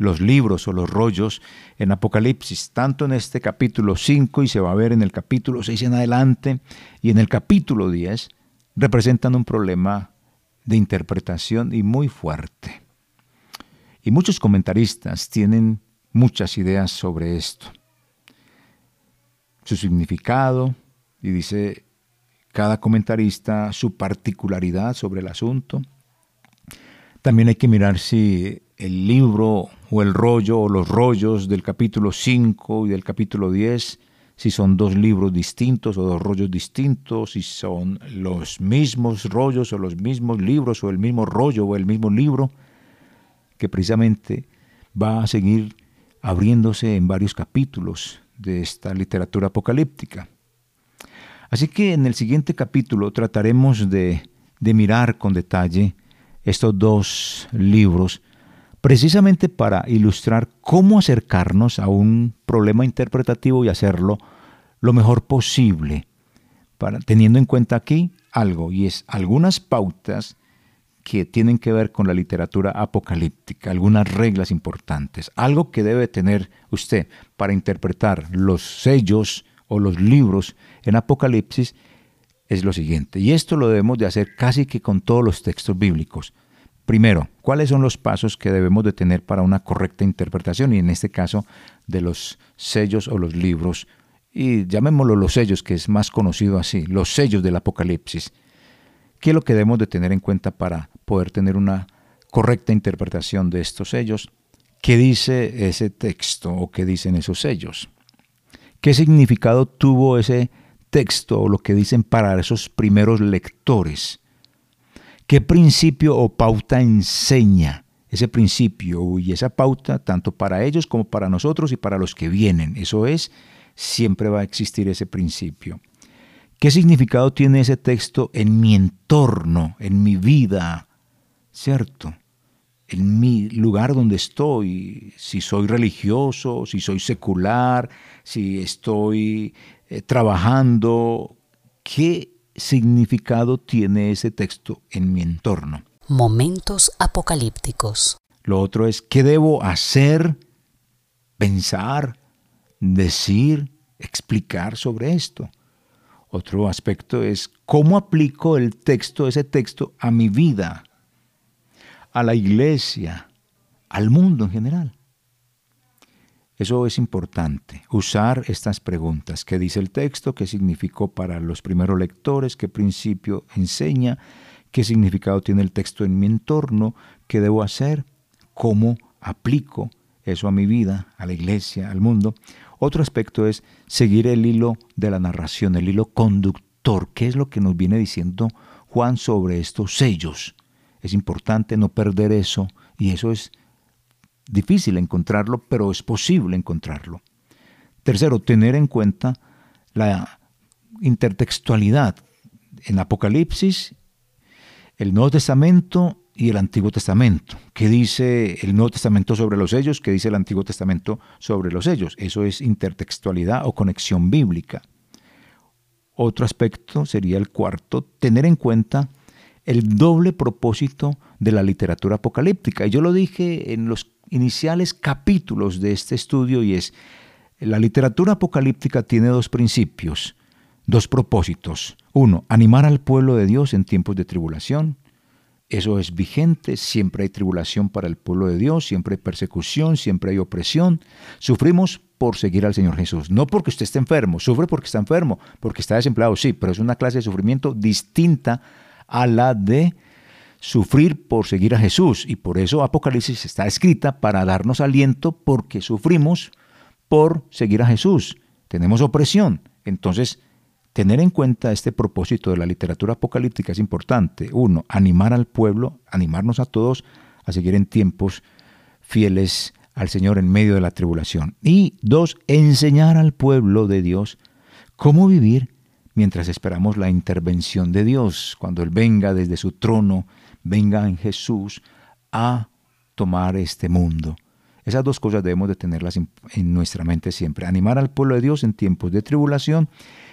los 0.03 0.21
libros 0.21 0.67
o 0.67 0.73
los 0.73 0.89
rollos 0.89 1.41
en 1.77 1.91
Apocalipsis, 1.91 2.71
tanto 2.71 3.05
en 3.05 3.13
este 3.13 3.41
capítulo 3.41 3.95
5 3.95 4.43
y 4.43 4.47
se 4.47 4.59
va 4.59 4.71
a 4.71 4.75
ver 4.75 4.91
en 4.91 5.01
el 5.01 5.11
capítulo 5.11 5.63
6 5.63 5.81
en 5.83 5.93
adelante 5.93 6.59
y 7.01 7.09
en 7.09 7.17
el 7.17 7.29
capítulo 7.29 7.89
10, 7.89 8.29
representan 8.75 9.35
un 9.35 9.45
problema 9.45 10.11
de 10.65 10.77
interpretación 10.77 11.73
y 11.73 11.83
muy 11.83 12.07
fuerte. 12.07 12.81
Y 14.01 14.11
muchos 14.11 14.39
comentaristas 14.39 15.29
tienen 15.29 15.79
muchas 16.11 16.57
ideas 16.57 16.91
sobre 16.91 17.37
esto. 17.37 17.67
Su 19.63 19.77
significado, 19.77 20.75
y 21.21 21.31
dice 21.31 21.85
cada 22.51 22.79
comentarista 22.79 23.73
su 23.73 23.97
particularidad 23.97 24.93
sobre 24.93 25.21
el 25.21 25.27
asunto. 25.27 25.81
También 27.21 27.47
hay 27.47 27.55
que 27.55 27.67
mirar 27.67 27.97
si 27.97 28.61
el 28.83 29.07
libro 29.07 29.69
o 29.91 30.01
el 30.01 30.13
rollo 30.13 30.59
o 30.59 30.67
los 30.67 30.89
rollos 30.89 31.47
del 31.47 31.63
capítulo 31.63 32.11
5 32.11 32.85
y 32.85 32.89
del 32.89 33.01
capítulo 33.01 33.49
10, 33.49 33.99
si 34.35 34.51
son 34.51 34.75
dos 34.75 34.93
libros 34.93 35.31
distintos 35.31 35.97
o 35.97 36.03
dos 36.03 36.21
rollos 36.21 36.51
distintos, 36.51 37.31
si 37.31 37.43
son 37.43 37.97
los 38.13 38.59
mismos 38.59 39.23
rollos 39.23 39.71
o 39.71 39.77
los 39.77 39.95
mismos 39.95 40.41
libros 40.41 40.83
o 40.83 40.89
el 40.89 40.97
mismo 40.97 41.25
rollo 41.25 41.65
o 41.65 41.77
el 41.77 41.85
mismo 41.85 42.09
libro, 42.09 42.51
que 43.57 43.69
precisamente 43.69 44.49
va 45.01 45.23
a 45.23 45.27
seguir 45.27 45.77
abriéndose 46.21 46.97
en 46.97 47.07
varios 47.07 47.33
capítulos 47.33 48.19
de 48.37 48.61
esta 48.61 48.93
literatura 48.93 49.47
apocalíptica. 49.47 50.27
Así 51.49 51.69
que 51.69 51.93
en 51.93 52.05
el 52.05 52.15
siguiente 52.15 52.53
capítulo 52.53 53.13
trataremos 53.13 53.89
de, 53.89 54.29
de 54.59 54.73
mirar 54.73 55.17
con 55.17 55.31
detalle 55.31 55.95
estos 56.43 56.77
dos 56.77 57.47
libros 57.53 58.21
precisamente 58.83 59.47
para 59.47 59.85
ilustrar 59.87 60.49
cómo 60.59 60.99
acercarnos 60.99 61.79
a 61.79 61.87
un 61.87 62.33
problema 62.45 62.83
interpretativo 62.83 63.63
y 63.63 63.69
hacerlo 63.69 64.17
lo 64.81 64.91
mejor 64.91 65.23
posible, 65.23 66.05
para, 66.77 66.99
teniendo 66.99 67.39
en 67.39 67.45
cuenta 67.45 67.77
aquí 67.77 68.11
algo, 68.29 68.73
y 68.73 68.85
es 68.85 69.05
algunas 69.07 69.61
pautas 69.61 70.35
que 71.01 71.23
tienen 71.23 71.59
que 71.59 71.71
ver 71.71 71.93
con 71.93 72.07
la 72.07 72.13
literatura 72.13 72.71
apocalíptica, 72.71 73.71
algunas 73.71 74.05
reglas 74.11 74.51
importantes, 74.51 75.31
algo 75.37 75.71
que 75.71 75.81
debe 75.81 76.09
tener 76.09 76.51
usted 76.69 77.07
para 77.37 77.53
interpretar 77.53 78.27
los 78.31 78.81
sellos 78.81 79.45
o 79.69 79.79
los 79.79 80.01
libros 80.01 80.57
en 80.83 80.97
Apocalipsis 80.97 81.73
es 82.49 82.65
lo 82.65 82.73
siguiente, 82.73 83.21
y 83.21 83.31
esto 83.31 83.55
lo 83.55 83.69
debemos 83.69 83.97
de 83.97 84.07
hacer 84.07 84.35
casi 84.35 84.65
que 84.65 84.81
con 84.81 84.99
todos 84.99 85.23
los 85.23 85.41
textos 85.41 85.77
bíblicos. 85.77 86.33
Primero, 86.85 87.29
¿cuáles 87.41 87.69
son 87.69 87.81
los 87.81 87.97
pasos 87.97 88.35
que 88.35 88.51
debemos 88.51 88.83
de 88.83 88.93
tener 88.93 89.23
para 89.23 89.41
una 89.41 89.63
correcta 89.63 90.03
interpretación? 90.03 90.73
Y 90.73 90.79
en 90.79 90.89
este 90.89 91.09
caso, 91.09 91.45
de 91.87 92.01
los 92.01 92.39
sellos 92.57 93.07
o 93.07 93.17
los 93.17 93.35
libros, 93.35 93.87
y 94.33 94.67
llamémoslo 94.67 95.15
los 95.15 95.33
sellos, 95.33 95.63
que 95.63 95.75
es 95.75 95.87
más 95.87 96.11
conocido 96.11 96.57
así, 96.57 96.85
los 96.85 97.13
sellos 97.13 97.43
del 97.43 97.55
Apocalipsis. 97.55 98.33
¿Qué 99.19 99.29
es 99.29 99.33
lo 99.33 99.41
que 99.41 99.53
debemos 99.53 99.77
de 99.77 99.87
tener 99.87 100.11
en 100.11 100.19
cuenta 100.19 100.51
para 100.51 100.89
poder 101.05 101.31
tener 101.31 101.55
una 101.55 101.87
correcta 102.31 102.73
interpretación 102.73 103.49
de 103.49 103.61
estos 103.61 103.91
sellos? 103.91 104.29
¿Qué 104.81 104.97
dice 104.97 105.69
ese 105.69 105.89
texto 105.89 106.51
o 106.51 106.69
qué 106.69 106.83
dicen 106.83 107.15
esos 107.15 107.39
sellos? 107.39 107.89
¿Qué 108.81 108.93
significado 108.93 109.65
tuvo 109.65 110.17
ese 110.17 110.51
texto 110.89 111.39
o 111.39 111.47
lo 111.47 111.59
que 111.59 111.73
dicen 111.73 112.03
para 112.03 112.37
esos 112.37 112.67
primeros 112.67 113.21
lectores? 113.21 114.19
¿Qué 115.33 115.41
principio 115.41 116.15
o 116.15 116.29
pauta 116.29 116.79
enseña 116.79 117.85
ese 118.07 118.27
principio 118.27 119.17
y 119.17 119.31
esa 119.31 119.49
pauta 119.49 119.97
tanto 119.97 120.31
para 120.31 120.63
ellos 120.63 120.85
como 120.85 121.05
para 121.05 121.27
nosotros 121.27 121.71
y 121.71 121.75
para 121.75 121.97
los 121.97 122.13
que 122.13 122.29
vienen? 122.29 122.77
Eso 122.77 123.07
es, 123.07 123.31
siempre 123.73 124.29
va 124.29 124.41
a 124.41 124.43
existir 124.43 124.87
ese 124.87 125.07
principio. 125.07 125.81
¿Qué 126.59 126.69
significado 126.69 127.33
tiene 127.33 127.61
ese 127.61 127.77
texto 127.77 128.29
en 128.35 128.59
mi 128.59 128.75
entorno, 128.75 129.75
en 129.79 130.03
mi 130.03 130.17
vida? 130.17 130.87
¿Cierto? 131.51 132.13
En 132.87 133.19
mi 133.19 133.49
lugar 133.49 133.95
donde 133.95 134.17
estoy, 134.17 135.15
si 135.17 135.41
soy 135.41 135.65
religioso, 135.65 136.67
si 136.67 136.79
soy 136.79 136.99
secular, 136.99 137.89
si 138.21 138.59
estoy 138.59 139.55
eh, 139.89 140.03
trabajando, 140.03 141.37
¿qué 141.81 142.32
significado 142.55 143.57
tiene 143.57 144.11
ese 144.11 144.31
texto 144.31 144.81
en 144.89 145.13
mi 145.13 145.21
entorno. 145.21 145.83
Momentos 146.07 146.91
apocalípticos. 146.99 148.17
Lo 148.43 148.59
otro 148.59 148.87
es 148.87 149.01
qué 149.01 149.23
debo 149.23 149.63
hacer, 149.63 150.37
pensar, 151.37 152.19
decir, 152.79 153.71
explicar 153.99 154.77
sobre 154.77 155.13
esto. 155.13 155.49
Otro 156.29 156.67
aspecto 156.67 157.23
es 157.23 157.49
cómo 157.65 157.95
aplico 157.95 158.57
el 158.57 158.75
texto, 158.75 159.27
ese 159.27 159.43
texto, 159.43 159.93
a 159.99 160.11
mi 160.11 160.29
vida, 160.29 160.83
a 162.11 162.23
la 162.23 162.35
iglesia, 162.35 163.29
al 163.87 164.09
mundo 164.09 164.45
en 164.45 164.51
general. 164.51 164.97
Eso 166.57 166.85
es 166.85 166.99
importante, 166.99 167.83
usar 167.89 168.43
estas 168.47 168.79
preguntas. 168.79 169.43
¿Qué 169.43 169.57
dice 169.57 169.79
el 169.79 169.89
texto? 169.89 170.35
¿Qué 170.35 170.45
significó 170.45 171.07
para 171.09 171.39
los 171.39 171.63
primeros 171.63 171.97
lectores? 171.97 172.55
¿Qué 172.55 172.69
principio 172.69 173.45
enseña? 173.55 174.19
¿Qué 174.71 174.83
significado 174.83 175.41
tiene 175.41 175.63
el 175.63 175.71
texto 175.71 176.05
en 176.05 176.19
mi 176.19 176.27
entorno? 176.27 176.95
¿Qué 177.25 177.41
debo 177.41 177.63
hacer? 177.63 178.05
¿Cómo 178.53 178.97
aplico 179.19 179.89
eso 180.25 180.47
a 180.47 180.51
mi 180.51 180.67
vida, 180.67 181.07
a 181.17 181.25
la 181.25 181.33
iglesia, 181.33 181.89
al 181.89 182.01
mundo? 182.01 182.35
Otro 182.77 183.01
aspecto 183.01 183.47
es 183.47 183.63
seguir 183.87 184.27
el 184.27 184.45
hilo 184.45 184.77
de 184.95 185.09
la 185.09 185.19
narración, 185.19 185.75
el 185.75 185.89
hilo 185.89 186.05
conductor. 186.05 187.09
¿Qué 187.15 187.27
es 187.27 187.35
lo 187.35 187.49
que 187.49 187.61
nos 187.61 187.75
viene 187.75 187.97
diciendo 187.97 188.49
Juan 188.87 189.17
sobre 189.17 189.59
estos 189.59 189.95
sellos? 189.97 190.55
Es 191.01 191.13
importante 191.13 191.77
no 191.77 191.89
perder 191.89 192.31
eso 192.31 192.67
y 192.99 193.09
eso 193.11 193.31
es 193.31 193.51
difícil 194.49 194.97
encontrarlo, 194.97 195.63
pero 195.69 195.91
es 195.91 196.03
posible 196.03 196.55
encontrarlo. 196.55 197.21
Tercero, 198.03 198.39
tener 198.39 198.75
en 198.75 198.87
cuenta 198.87 199.33
la 199.93 200.39
intertextualidad 201.01 202.15
en 202.85 202.99
Apocalipsis, 202.99 203.95
el 204.97 205.13
Nuevo 205.13 205.31
Testamento 205.31 206.19
y 206.35 206.49
el 206.49 206.57
Antiguo 206.57 206.91
Testamento. 206.91 207.57
¿Qué 207.73 207.87
dice 207.87 208.57
el 208.61 208.75
Nuevo 208.75 208.89
Testamento 208.89 209.35
sobre 209.35 209.57
los 209.57 209.71
sellos? 209.71 210.01
¿Qué 210.01 210.11
dice 210.11 210.29
el 210.29 210.35
Antiguo 210.35 210.63
Testamento 210.63 211.19
sobre 211.39 211.71
los 211.71 211.85
sellos? 211.85 212.15
Eso 212.17 212.43
es 212.43 212.61
intertextualidad 212.61 213.65
o 213.65 213.73
conexión 213.73 214.29
bíblica. 214.29 214.81
Otro 216.15 216.45
aspecto 216.45 217.05
sería 217.05 217.37
el 217.37 217.49
cuarto, 217.49 218.03
tener 218.03 218.45
en 218.45 218.55
cuenta 218.55 219.09
el 219.65 219.97
doble 219.97 220.33
propósito 220.33 221.17
de 221.39 221.51
la 221.51 221.63
literatura 221.63 222.15
apocalíptica. 222.15 222.85
Y 222.85 222.89
yo 222.89 223.01
lo 223.01 223.13
dije 223.13 223.73
en 223.73 223.87
los 223.87 224.12
iniciales 224.29 224.93
capítulos 224.93 225.79
de 225.79 225.91
este 225.91 226.15
estudio 226.15 226.63
y 226.63 226.73
es, 226.73 226.93
la 227.59 227.79
literatura 227.79 228.33
apocalíptica 228.33 229.03
tiene 229.03 229.27
dos 229.27 229.49
principios, 229.49 230.35
dos 230.85 231.07
propósitos. 231.07 231.97
Uno, 232.13 232.45
animar 232.49 232.85
al 232.85 232.99
pueblo 232.99 233.35
de 233.35 233.45
Dios 233.45 233.73
en 233.73 233.85
tiempos 233.85 234.15
de 234.15 234.25
tribulación. 234.25 234.97
Eso 235.69 235.97
es 235.97 236.13
vigente, 236.13 236.77
siempre 236.77 237.23
hay 237.23 237.29
tribulación 237.29 237.89
para 237.89 238.07
el 238.07 238.17
pueblo 238.17 238.47
de 238.47 238.57
Dios, 238.57 238.85
siempre 238.85 239.15
hay 239.15 239.21
persecución, 239.21 239.97
siempre 239.97 240.31
hay 240.31 240.37
opresión. 240.37 241.01
Sufrimos 241.39 242.01
por 242.17 242.37
seguir 242.37 242.65
al 242.65 242.73
Señor 242.73 242.95
Jesús, 242.95 243.31
no 243.31 243.47
porque 243.47 243.69
usted 243.69 243.83
esté 243.83 243.97
enfermo, 243.97 244.39
sufre 244.39 244.67
porque 244.67 244.85
está 244.85 244.99
enfermo, 244.99 245.39
porque 245.59 245.81
está 245.81 245.95
desempleado, 245.95 246.35
sí, 246.35 246.53
pero 246.53 246.71
es 246.71 246.79
una 246.79 246.95
clase 246.95 247.17
de 247.17 247.23
sufrimiento 247.23 247.73
distinta 247.73 248.61
a 249.07 249.25
la 249.25 249.53
de 249.53 249.95
sufrir 250.63 251.27
por 251.27 251.45
seguir 251.45 251.75
a 251.75 251.77
Jesús. 251.77 252.23
Y 252.25 252.37
por 252.37 252.57
eso 252.57 252.83
Apocalipsis 252.83 253.43
está 253.43 253.67
escrita 253.67 254.21
para 254.21 254.45
darnos 254.45 254.79
aliento 254.79 255.33
porque 255.33 255.81
sufrimos 255.81 256.51
por 257.09 257.43
seguir 257.49 257.81
a 257.81 257.85
Jesús. 257.85 258.37
Tenemos 258.69 259.01
opresión. 259.01 259.59
Entonces, 259.83 260.39
tener 260.93 261.19
en 261.19 261.31
cuenta 261.31 261.73
este 261.73 261.91
propósito 261.91 262.49
de 262.49 262.55
la 262.55 262.65
literatura 262.65 263.13
apocalíptica 263.13 263.73
es 263.73 263.79
importante. 263.79 264.51
Uno, 264.53 264.85
animar 264.87 265.33
al 265.33 265.47
pueblo, 265.47 265.99
animarnos 266.09 266.61
a 266.61 266.65
todos 266.65 267.03
a 267.43 267.51
seguir 267.51 267.75
en 267.75 267.85
tiempos 267.85 268.41
fieles 269.01 269.73
al 269.95 270.07
Señor 270.07 270.37
en 270.37 270.49
medio 270.49 270.75
de 270.75 270.81
la 270.81 270.91
tribulación. 270.91 271.57
Y 271.61 271.97
dos, 272.01 272.37
enseñar 272.47 273.17
al 273.17 273.33
pueblo 273.33 273.87
de 273.87 274.01
Dios 274.01 274.37
cómo 274.95 275.27
vivir 275.27 275.75
mientras 276.15 276.47
esperamos 276.47 276.95
la 276.95 277.09
intervención 277.09 277.91
de 277.91 278.05
Dios, 278.05 278.55
cuando 278.57 278.81
Él 278.81 278.91
venga 278.91 279.33
desde 279.33 279.57
su 279.57 279.73
trono, 279.73 280.25
venga 280.63 281.07
en 281.07 281.17
Jesús 281.17 281.81
a 282.31 282.69
tomar 283.15 283.55
este 283.55 283.89
mundo. 283.89 284.35
Esas 284.85 285.03
dos 285.03 285.19
cosas 285.19 285.43
debemos 285.43 285.69
de 285.69 285.75
tenerlas 285.75 286.17
en, 286.17 286.27
nuestra 286.73 287.05
mente 287.05 287.31
siempre. 287.31 287.65
Animar 287.65 287.97
al 287.97 288.09
pueblo 288.09 288.35
de 288.35 288.41
Dios 288.41 288.63
en 288.63 288.73
tiempos 288.73 289.11
de 289.11 289.21
tribulación 289.21 289.87